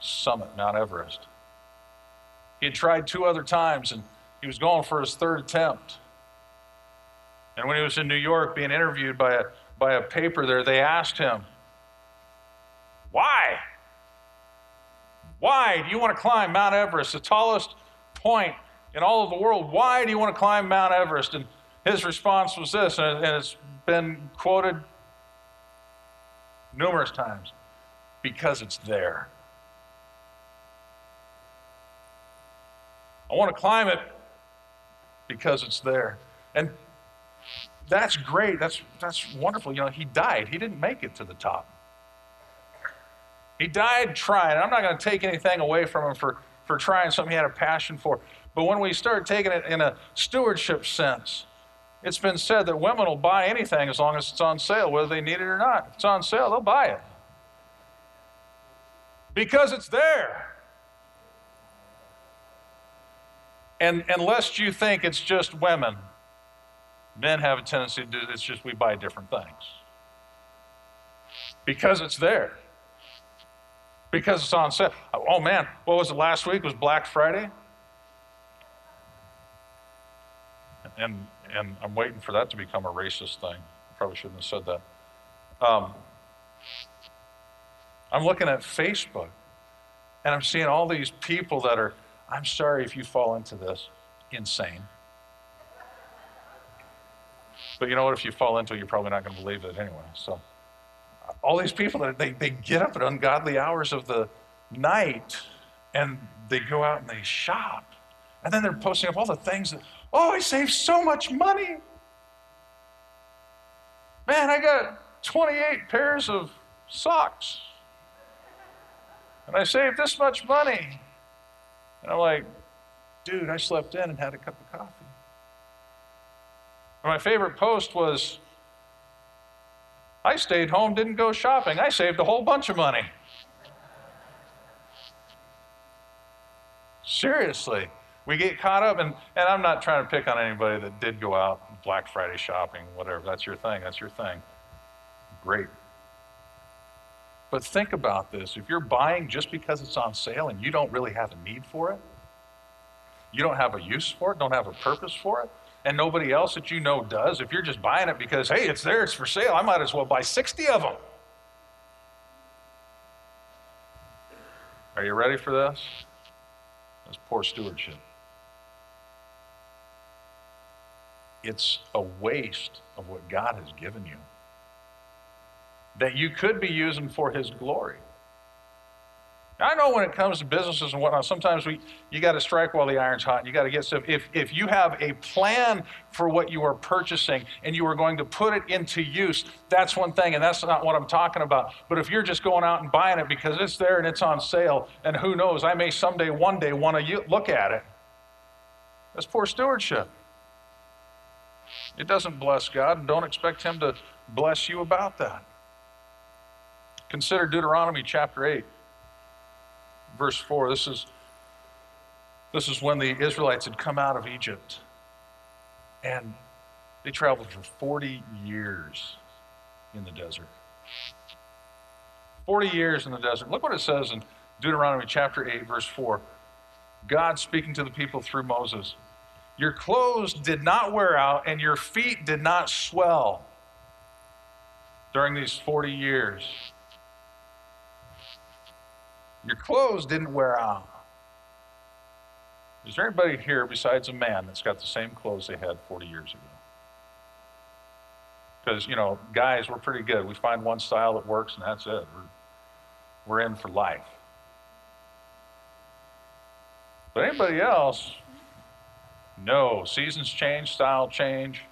summit 0.00 0.48
Mount 0.56 0.76
Everest. 0.76 1.20
He 2.60 2.66
had 2.66 2.74
tried 2.74 3.06
two 3.06 3.24
other 3.24 3.42
times 3.42 3.92
and 3.92 4.02
he 4.40 4.46
was 4.46 4.58
going 4.58 4.82
for 4.84 5.00
his 5.00 5.14
third 5.14 5.40
attempt. 5.40 5.98
And 7.56 7.66
when 7.66 7.76
he 7.76 7.82
was 7.82 7.98
in 7.98 8.08
New 8.08 8.14
York 8.14 8.54
being 8.54 8.70
interviewed 8.70 9.16
by 9.16 9.34
a, 9.34 9.42
by 9.78 9.94
a 9.94 10.02
paper 10.02 10.44
there, 10.44 10.62
they 10.62 10.80
asked 10.80 11.16
him, 11.18 11.44
Why? 13.10 13.58
Why 15.38 15.82
do 15.82 15.90
you 15.90 15.98
want 15.98 16.14
to 16.14 16.20
climb 16.20 16.52
Mount 16.52 16.74
Everest, 16.74 17.12
the 17.12 17.20
tallest 17.20 17.74
point 18.14 18.54
in 18.94 19.02
all 19.02 19.24
of 19.24 19.30
the 19.30 19.36
world? 19.36 19.70
Why 19.72 20.04
do 20.04 20.10
you 20.10 20.18
want 20.18 20.34
to 20.34 20.38
climb 20.38 20.68
Mount 20.68 20.92
Everest? 20.92 21.34
And 21.34 21.44
his 21.84 22.04
response 22.04 22.56
was 22.56 22.72
this, 22.72 22.98
and 22.98 23.24
it's 23.24 23.56
been 23.86 24.30
quoted 24.36 24.76
numerous 26.76 27.10
times 27.10 27.52
because 28.22 28.62
it's 28.62 28.78
there. 28.78 29.28
I 33.30 33.34
want 33.34 33.54
to 33.54 33.60
climb 33.60 33.88
it 33.88 33.98
because 35.28 35.62
it's 35.62 35.80
there. 35.80 36.18
And 36.54 36.70
that's 37.88 38.16
great. 38.16 38.60
That's, 38.60 38.80
that's 39.00 39.34
wonderful. 39.34 39.72
You 39.72 39.82
know, 39.82 39.88
he 39.88 40.04
died. 40.04 40.48
He 40.48 40.58
didn't 40.58 40.80
make 40.80 41.02
it 41.02 41.14
to 41.16 41.24
the 41.24 41.34
top. 41.34 41.68
He 43.58 43.66
died 43.66 44.16
trying. 44.16 44.56
I'm 44.56 44.70
not 44.70 44.82
going 44.82 44.96
to 44.96 45.04
take 45.04 45.24
anything 45.24 45.60
away 45.60 45.84
from 45.84 46.10
him 46.10 46.14
for, 46.14 46.38
for 46.64 46.76
trying 46.76 47.10
something 47.10 47.30
he 47.30 47.36
had 47.36 47.44
a 47.44 47.50
passion 47.50 47.98
for. 47.98 48.20
But 48.54 48.64
when 48.64 48.78
we 48.78 48.92
start 48.92 49.26
taking 49.26 49.52
it 49.52 49.64
in 49.66 49.80
a 49.80 49.96
stewardship 50.14 50.86
sense, 50.86 51.46
it's 52.02 52.18
been 52.18 52.38
said 52.38 52.66
that 52.66 52.78
women 52.78 53.06
will 53.06 53.16
buy 53.16 53.46
anything 53.46 53.88
as 53.88 53.98
long 53.98 54.16
as 54.16 54.30
it's 54.30 54.40
on 54.40 54.58
sale, 54.58 54.92
whether 54.92 55.08
they 55.08 55.20
need 55.20 55.34
it 55.34 55.42
or 55.42 55.58
not. 55.58 55.86
If 55.88 55.94
it's 55.94 56.04
on 56.04 56.22
sale, 56.22 56.50
they'll 56.50 56.60
buy 56.60 56.86
it. 56.86 57.00
Because 59.32 59.72
it's 59.72 59.88
there. 59.88 60.54
And 63.80 64.04
unless 64.08 64.58
you 64.58 64.70
think 64.70 65.02
it's 65.02 65.20
just 65.20 65.60
women, 65.60 65.96
men 67.20 67.40
have 67.40 67.58
a 67.58 67.62
tendency 67.62 68.02
to 68.02 68.06
do 68.06 68.18
it's 68.28 68.42
just 68.42 68.64
we 68.64 68.72
buy 68.74 68.94
different 68.94 69.30
things. 69.30 69.44
Because 71.64 72.00
it's 72.00 72.16
there. 72.16 72.52
Because 74.12 74.42
it's 74.42 74.52
on 74.52 74.70
sale. 74.70 74.92
Oh 75.12 75.40
man, 75.40 75.66
what 75.86 75.96
was 75.96 76.10
it 76.10 76.14
last 76.14 76.46
week? 76.46 76.56
It 76.56 76.64
was 76.64 76.74
Black 76.74 77.06
Friday? 77.06 77.50
And 80.98 81.26
and 81.56 81.76
I'm 81.82 81.94
waiting 81.94 82.20
for 82.20 82.32
that 82.32 82.50
to 82.50 82.56
become 82.56 82.84
a 82.84 82.90
racist 82.90 83.40
thing. 83.40 83.56
Probably 83.98 84.16
shouldn't 84.16 84.36
have 84.36 84.44
said 84.44 84.66
that. 84.66 84.80
Um, 85.66 85.94
I'm 88.12 88.24
looking 88.24 88.48
at 88.48 88.60
Facebook 88.60 89.28
and 90.24 90.34
I'm 90.34 90.42
seeing 90.42 90.66
all 90.66 90.88
these 90.88 91.10
people 91.10 91.60
that 91.62 91.78
are, 91.78 91.94
I'm 92.30 92.44
sorry 92.44 92.84
if 92.84 92.96
you 92.96 93.04
fall 93.04 93.36
into 93.36 93.56
this, 93.56 93.88
insane. 94.32 94.82
But 97.78 97.88
you 97.88 97.94
know 97.94 98.04
what? 98.04 98.14
If 98.14 98.24
you 98.24 98.32
fall 98.32 98.58
into 98.58 98.74
it, 98.74 98.78
you're 98.78 98.86
probably 98.86 99.10
not 99.10 99.24
going 99.24 99.36
to 99.36 99.42
believe 99.42 99.64
it 99.64 99.78
anyway. 99.78 100.04
So, 100.14 100.40
all 101.42 101.58
these 101.58 101.72
people 101.72 102.00
that 102.00 102.18
they, 102.18 102.30
they 102.32 102.50
get 102.50 102.82
up 102.82 102.96
at 102.96 103.02
ungodly 103.02 103.58
hours 103.58 103.92
of 103.92 104.06
the 104.06 104.28
night 104.70 105.38
and 105.94 106.18
they 106.48 106.60
go 106.60 106.82
out 106.82 107.00
and 107.00 107.08
they 107.08 107.22
shop. 107.22 107.84
And 108.44 108.52
then 108.52 108.62
they're 108.62 108.72
posting 108.72 109.08
up 109.08 109.16
all 109.16 109.26
the 109.26 109.36
things 109.36 109.70
that, 109.70 109.80
Oh, 110.16 110.30
I 110.30 110.38
saved 110.38 110.70
so 110.70 111.02
much 111.02 111.32
money. 111.32 111.76
Man, 114.28 114.48
I 114.48 114.60
got 114.60 115.24
28 115.24 115.88
pairs 115.88 116.28
of 116.28 116.52
socks. 116.88 117.58
And 119.48 119.56
I 119.56 119.64
saved 119.64 119.96
this 119.96 120.16
much 120.16 120.46
money. 120.46 121.00
And 122.02 122.12
I'm 122.12 122.18
like, 122.18 122.44
dude, 123.24 123.50
I 123.50 123.56
slept 123.56 123.96
in 123.96 124.08
and 124.08 124.16
had 124.16 124.34
a 124.34 124.38
cup 124.38 124.54
of 124.60 124.78
coffee. 124.78 124.92
And 127.02 127.10
my 127.10 127.18
favorite 127.18 127.56
post 127.56 127.96
was, 127.96 128.38
I 130.24 130.36
stayed 130.36 130.70
home, 130.70 130.94
didn't 130.94 131.16
go 131.16 131.32
shopping. 131.32 131.80
I 131.80 131.88
saved 131.88 132.20
a 132.20 132.24
whole 132.24 132.42
bunch 132.42 132.68
of 132.68 132.76
money. 132.76 133.02
Seriously 137.04 137.88
we 138.26 138.36
get 138.36 138.58
caught 138.58 138.82
up, 138.82 138.98
and, 138.98 139.14
and 139.36 139.48
I'm 139.48 139.60
not 139.60 139.82
trying 139.82 140.04
to 140.04 140.10
pick 140.10 140.26
on 140.28 140.38
anybody 140.38 140.80
that 140.80 141.00
did 141.00 141.20
go 141.20 141.34
out 141.34 141.82
Black 141.82 142.08
Friday 142.08 142.38
shopping, 142.38 142.82
whatever. 142.94 143.22
That's 143.24 143.46
your 143.46 143.56
thing. 143.56 143.82
That's 143.82 144.00
your 144.00 144.10
thing. 144.10 144.42
Great. 145.42 145.66
But 147.50 147.62
think 147.62 147.92
about 147.92 148.32
this. 148.32 148.56
If 148.56 148.68
you're 148.68 148.80
buying 148.80 149.28
just 149.28 149.50
because 149.50 149.82
it's 149.82 149.96
on 149.96 150.14
sale 150.14 150.48
and 150.48 150.60
you 150.60 150.70
don't 150.70 150.90
really 150.90 151.12
have 151.12 151.32
a 151.32 151.48
need 151.48 151.64
for 151.66 151.92
it, 151.92 151.98
you 153.32 153.42
don't 153.42 153.56
have 153.56 153.74
a 153.74 153.82
use 153.82 154.10
for 154.10 154.32
it, 154.32 154.38
don't 154.38 154.54
have 154.54 154.66
a 154.66 154.72
purpose 154.72 155.14
for 155.14 155.42
it, 155.42 155.50
and 155.84 155.96
nobody 155.96 156.32
else 156.32 156.54
that 156.54 156.70
you 156.70 156.80
know 156.80 157.04
does, 157.04 157.40
if 157.40 157.52
you're 157.52 157.62
just 157.62 157.82
buying 157.82 158.08
it 158.08 158.18
because, 158.18 158.48
hey, 158.48 158.68
it's 158.68 158.82
there, 158.82 159.02
it's 159.02 159.12
for 159.12 159.26
sale, 159.26 159.52
I 159.54 159.62
might 159.62 159.82
as 159.82 159.92
well 159.92 160.04
buy 160.04 160.22
60 160.22 160.66
of 160.68 160.82
them. 160.82 160.94
Are 164.96 165.04
you 165.04 165.12
ready 165.12 165.36
for 165.36 165.52
this? 165.52 165.84
That's 167.04 167.18
poor 167.28 167.42
stewardship. 167.42 167.96
It's 171.44 171.78
a 171.94 172.00
waste 172.00 172.80
of 172.96 173.08
what 173.08 173.28
God 173.28 173.56
has 173.56 173.72
given 173.80 174.04
you 174.06 174.16
that 176.00 176.16
you 176.16 176.30
could 176.30 176.60
be 176.60 176.68
using 176.68 177.08
for 177.08 177.30
His 177.30 177.50
glory. 177.50 177.98
I 179.60 179.76
know 179.76 179.92
when 179.92 180.02
it 180.02 180.12
comes 180.12 180.40
to 180.40 180.44
businesses 180.44 180.92
and 180.92 181.00
whatnot, 181.00 181.24
sometimes 181.24 181.64
we 181.64 181.78
you 182.10 182.18
got 182.18 182.32
to 182.32 182.40
strike 182.40 182.74
while 182.74 182.88
the 182.88 182.98
iron's 182.98 183.22
hot. 183.22 183.46
You 183.46 183.52
got 183.52 183.62
to 183.62 183.70
get 183.70 183.84
stuff. 183.84 184.02
If 184.08 184.24
if 184.32 184.52
you 184.52 184.66
have 184.66 185.00
a 185.00 185.12
plan 185.14 185.84
for 186.10 186.28
what 186.28 186.50
you 186.50 186.62
are 186.64 186.74
purchasing 186.74 187.44
and 187.62 187.76
you 187.76 187.86
are 187.86 187.94
going 187.94 188.16
to 188.16 188.24
put 188.24 188.52
it 188.52 188.64
into 188.68 189.00
use, 189.00 189.44
that's 189.68 189.96
one 189.96 190.12
thing, 190.12 190.34
and 190.34 190.42
that's 190.42 190.64
not 190.64 190.84
what 190.84 190.96
I'm 190.96 191.06
talking 191.06 191.42
about. 191.42 191.72
But 191.88 191.98
if 191.98 192.10
you're 192.10 192.24
just 192.24 192.42
going 192.42 192.64
out 192.64 192.82
and 192.82 192.90
buying 192.90 193.20
it 193.20 193.28
because 193.28 193.56
it's 193.60 193.76
there 193.76 193.98
and 193.98 194.06
it's 194.08 194.22
on 194.22 194.40
sale, 194.40 194.88
and 195.04 195.16
who 195.16 195.36
knows, 195.36 195.62
I 195.62 195.74
may 195.74 195.90
someday, 195.90 196.30
one 196.30 196.58
day, 196.58 196.72
want 196.72 196.96
to 196.96 197.24
look 197.28 197.48
at 197.48 197.70
it. 197.70 197.84
That's 199.14 199.26
poor 199.26 199.46
stewardship. 199.46 200.10
It 201.96 202.06
doesn't 202.06 202.40
bless 202.40 202.68
God, 202.68 202.98
and 202.98 203.06
don't 203.06 203.24
expect 203.24 203.62
Him 203.62 203.78
to 203.80 203.94
bless 204.28 204.68
you 204.68 204.80
about 204.80 205.18
that. 205.18 205.44
Consider 207.08 207.46
Deuteronomy 207.46 208.02
chapter 208.02 208.44
8, 208.44 208.64
verse 210.18 210.36
4. 210.36 210.70
This 210.70 210.86
is, 210.86 211.06
this 212.52 212.68
is 212.68 212.82
when 212.82 212.98
the 212.98 213.16
Israelites 213.22 213.66
had 213.66 213.78
come 213.78 213.98
out 213.98 214.16
of 214.16 214.26
Egypt, 214.26 214.80
and 216.02 216.34
they 217.04 217.10
traveled 217.10 217.52
for 217.52 217.62
40 217.62 218.22
years 218.44 219.16
in 219.94 220.04
the 220.04 220.10
desert. 220.10 220.48
40 222.46 222.68
years 222.68 223.06
in 223.06 223.12
the 223.12 223.18
desert. 223.18 223.50
Look 223.50 223.62
what 223.62 223.72
it 223.72 223.80
says 223.80 224.10
in 224.10 224.22
Deuteronomy 224.60 225.04
chapter 225.06 225.48
8, 225.48 225.66
verse 225.66 225.86
4. 225.86 226.20
God 227.06 227.38
speaking 227.38 227.74
to 227.74 227.84
the 227.84 227.90
people 227.90 228.20
through 228.20 228.42
Moses. 228.42 228.96
Your 229.56 229.72
clothes 229.72 230.34
did 230.34 230.62
not 230.62 230.92
wear 230.92 231.16
out, 231.16 231.44
and 231.46 231.60
your 231.60 231.76
feet 231.76 232.24
did 232.26 232.42
not 232.42 232.68
swell 232.68 233.46
during 235.12 235.34
these 235.34 235.54
40 235.54 235.92
years. 235.92 236.44
Your 239.46 239.56
clothes 239.56 240.06
didn't 240.06 240.32
wear 240.32 240.58
out. 240.58 240.88
Is 242.86 242.96
there 242.96 243.06
anybody 243.06 243.36
here 243.36 243.66
besides 243.66 244.08
a 244.08 244.12
man 244.12 244.46
that's 244.46 244.60
got 244.60 244.78
the 244.78 244.86
same 244.86 245.10
clothes 245.10 245.46
they 245.46 245.56
had 245.56 245.78
40 245.88 246.06
years 246.06 246.30
ago? 246.30 246.42
Because, 248.64 248.86
you 248.86 248.96
know, 248.96 249.18
guys, 249.34 249.68
we're 249.68 249.78
pretty 249.78 250.02
good. 250.02 250.26
We 250.26 250.34
find 250.34 250.62
one 250.64 250.80
style 250.80 251.14
that 251.14 251.26
works, 251.26 251.54
and 251.54 251.62
that's 251.62 251.86
it. 251.86 251.90
We're, 251.92 252.06
we're 253.26 253.40
in 253.40 253.54
for 253.54 253.68
life. 253.68 254.06
But 257.14 257.24
anybody 257.24 257.60
else, 257.60 258.10
no, 259.42 259.84
seasons 259.84 260.30
change, 260.30 260.72
style 260.72 261.08
change. 261.08 261.62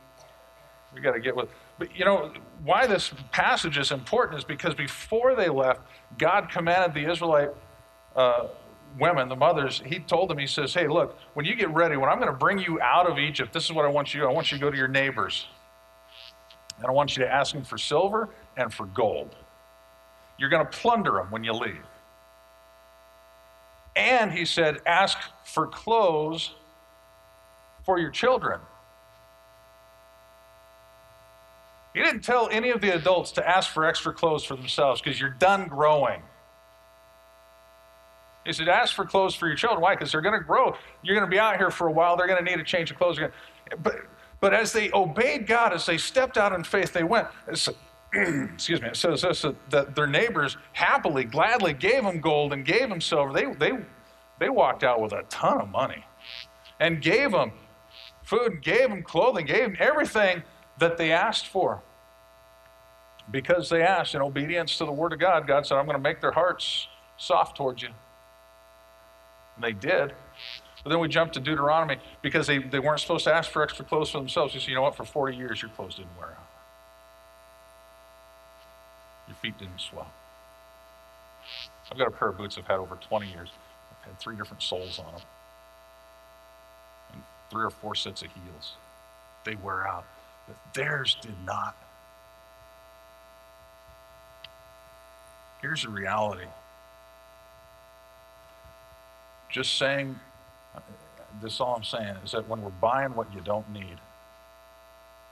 We 0.94 1.00
got 1.00 1.12
to 1.12 1.20
get 1.20 1.34
with. 1.34 1.48
but 1.78 1.96
you 1.96 2.04
know, 2.04 2.32
why 2.64 2.86
this 2.86 3.12
passage 3.30 3.78
is 3.78 3.92
important 3.92 4.38
is 4.38 4.44
because 4.44 4.74
before 4.74 5.34
they 5.34 5.48
left, 5.48 5.80
God 6.18 6.50
commanded 6.50 6.94
the 6.94 7.10
Israelite 7.10 7.50
uh, 8.14 8.48
women, 8.98 9.28
the 9.28 9.36
mothers, 9.36 9.82
He 9.84 10.00
told 10.00 10.28
them, 10.28 10.38
He 10.38 10.46
says, 10.46 10.74
Hey, 10.74 10.86
look, 10.88 11.18
when 11.34 11.46
you 11.46 11.54
get 11.54 11.70
ready, 11.70 11.96
when 11.96 12.10
I'm 12.10 12.18
going 12.18 12.30
to 12.30 12.36
bring 12.36 12.58
you 12.58 12.80
out 12.80 13.08
of 13.08 13.18
Egypt, 13.18 13.52
this 13.52 13.64
is 13.64 13.72
what 13.72 13.84
I 13.84 13.88
want 13.88 14.12
you 14.12 14.20
to 14.20 14.26
do. 14.26 14.30
I 14.30 14.34
want 14.34 14.52
you 14.52 14.58
to 14.58 14.62
go 14.62 14.70
to 14.70 14.76
your 14.76 14.88
neighbors. 14.88 15.46
And 16.76 16.86
I 16.86 16.90
want 16.90 17.16
you 17.16 17.22
to 17.22 17.32
ask 17.32 17.54
them 17.54 17.64
for 17.64 17.78
silver 17.78 18.28
and 18.56 18.72
for 18.72 18.86
gold. 18.86 19.34
You're 20.38 20.50
going 20.50 20.66
to 20.66 20.70
plunder 20.70 21.12
them 21.12 21.30
when 21.30 21.44
you 21.44 21.52
leave. 21.52 21.84
And 23.94 24.32
he 24.32 24.44
said, 24.44 24.78
ask 24.86 25.18
for 25.44 25.66
clothes 25.66 26.54
for 27.84 27.98
your 27.98 28.10
children. 28.10 28.60
He 31.94 32.02
didn't 32.02 32.22
tell 32.22 32.48
any 32.50 32.70
of 32.70 32.80
the 32.80 32.94
adults 32.94 33.32
to 33.32 33.48
ask 33.48 33.70
for 33.70 33.84
extra 33.84 34.12
clothes 34.12 34.44
for 34.44 34.56
themselves 34.56 35.00
because 35.00 35.20
you're 35.20 35.30
done 35.30 35.68
growing. 35.68 36.22
He 38.44 38.52
said, 38.52 38.68
ask 38.68 38.94
for 38.94 39.04
clothes 39.04 39.34
for 39.34 39.46
your 39.46 39.56
children. 39.56 39.80
Why? 39.80 39.94
Because 39.94 40.10
they're 40.10 40.20
going 40.20 40.38
to 40.38 40.44
grow. 40.44 40.74
You're 41.02 41.14
going 41.14 41.28
to 41.28 41.30
be 41.30 41.38
out 41.38 41.58
here 41.58 41.70
for 41.70 41.86
a 41.86 41.92
while. 41.92 42.16
They're 42.16 42.26
going 42.26 42.44
to 42.44 42.50
need 42.50 42.58
a 42.58 42.64
change 42.64 42.90
of 42.90 42.96
clothes. 42.96 43.20
But, 43.82 43.96
but 44.40 44.54
as 44.54 44.72
they 44.72 44.90
obeyed 44.92 45.46
God, 45.46 45.72
as 45.72 45.86
they 45.86 45.98
stepped 45.98 46.38
out 46.38 46.52
in 46.52 46.64
faith, 46.64 46.92
they 46.92 47.04
went. 47.04 47.28
excuse 48.12 48.82
me, 48.82 48.88
it 48.88 48.96
says 48.96 49.22
this 49.22 49.44
that 49.70 49.94
their 49.94 50.06
neighbors 50.06 50.56
happily, 50.72 51.24
gladly 51.24 51.72
gave 51.72 52.02
them 52.02 52.20
gold 52.20 52.52
and 52.52 52.64
gave 52.64 52.88
them 52.88 53.00
silver. 53.00 53.32
They, 53.32 53.52
they, 53.54 53.72
they 54.38 54.48
walked 54.48 54.82
out 54.82 55.00
with 55.00 55.12
a 55.12 55.22
ton 55.28 55.60
of 55.60 55.68
money 55.68 56.04
and 56.80 57.00
gave 57.00 57.30
them 57.30 57.52
food, 58.22 58.52
and 58.52 58.62
gave 58.62 58.88
them 58.88 59.02
clothing, 59.02 59.46
gave 59.46 59.64
them 59.64 59.76
everything 59.78 60.42
that 60.78 60.96
they 60.96 61.12
asked 61.12 61.46
for. 61.46 61.82
Because 63.30 63.70
they 63.70 63.82
asked 63.82 64.14
in 64.14 64.20
obedience 64.20 64.78
to 64.78 64.84
the 64.84 64.92
word 64.92 65.12
of 65.12 65.18
God, 65.18 65.46
God 65.46 65.66
said, 65.66 65.76
I'm 65.78 65.86
going 65.86 65.96
to 65.96 66.02
make 66.02 66.20
their 66.20 66.32
hearts 66.32 66.88
soft 67.16 67.56
towards 67.56 67.82
you. 67.82 67.90
And 69.56 69.64
they 69.64 69.72
did. 69.72 70.12
But 70.82 70.90
then 70.90 70.98
we 70.98 71.08
jump 71.08 71.32
to 71.32 71.40
Deuteronomy 71.40 71.98
because 72.22 72.46
they, 72.46 72.58
they 72.58 72.80
weren't 72.80 73.00
supposed 73.00 73.24
to 73.24 73.34
ask 73.34 73.50
for 73.50 73.62
extra 73.62 73.84
clothes 73.84 74.10
for 74.10 74.18
themselves. 74.18 74.54
He 74.54 74.60
said, 74.60 74.68
you 74.68 74.74
know 74.74 74.82
what, 74.82 74.96
for 74.96 75.04
40 75.04 75.36
years 75.36 75.62
your 75.62 75.70
clothes 75.70 75.94
didn't 75.94 76.16
wear 76.18 76.28
out. 76.28 76.48
Your 79.28 79.36
feet 79.36 79.56
didn't 79.58 79.80
swell. 79.80 80.12
I've 81.90 81.98
got 81.98 82.08
a 82.08 82.10
pair 82.10 82.28
of 82.28 82.38
boots 82.38 82.58
I've 82.58 82.66
had 82.66 82.78
over 82.78 82.96
20 82.96 83.30
years. 83.30 83.50
I've 83.90 84.08
had 84.08 84.18
three 84.18 84.36
different 84.36 84.62
soles 84.62 84.98
on 84.98 85.12
them. 85.12 85.22
Three 87.52 87.64
or 87.64 87.70
four 87.70 87.94
sets 87.94 88.22
of 88.22 88.28
heels. 88.32 88.72
They 89.44 89.54
wear 89.54 89.86
out. 89.86 90.06
But 90.48 90.56
theirs 90.74 91.16
did 91.20 91.34
not. 91.44 91.76
Here's 95.60 95.82
the 95.82 95.90
reality 95.90 96.46
just 99.52 99.76
saying, 99.76 100.18
uh, 100.74 100.80
this 101.42 101.60
all 101.60 101.76
I'm 101.76 101.84
saying 101.84 102.16
is 102.24 102.32
that 102.32 102.48
when 102.48 102.62
we're 102.62 102.70
buying 102.70 103.14
what 103.14 103.32
you 103.34 103.42
don't 103.42 103.70
need 103.70 103.98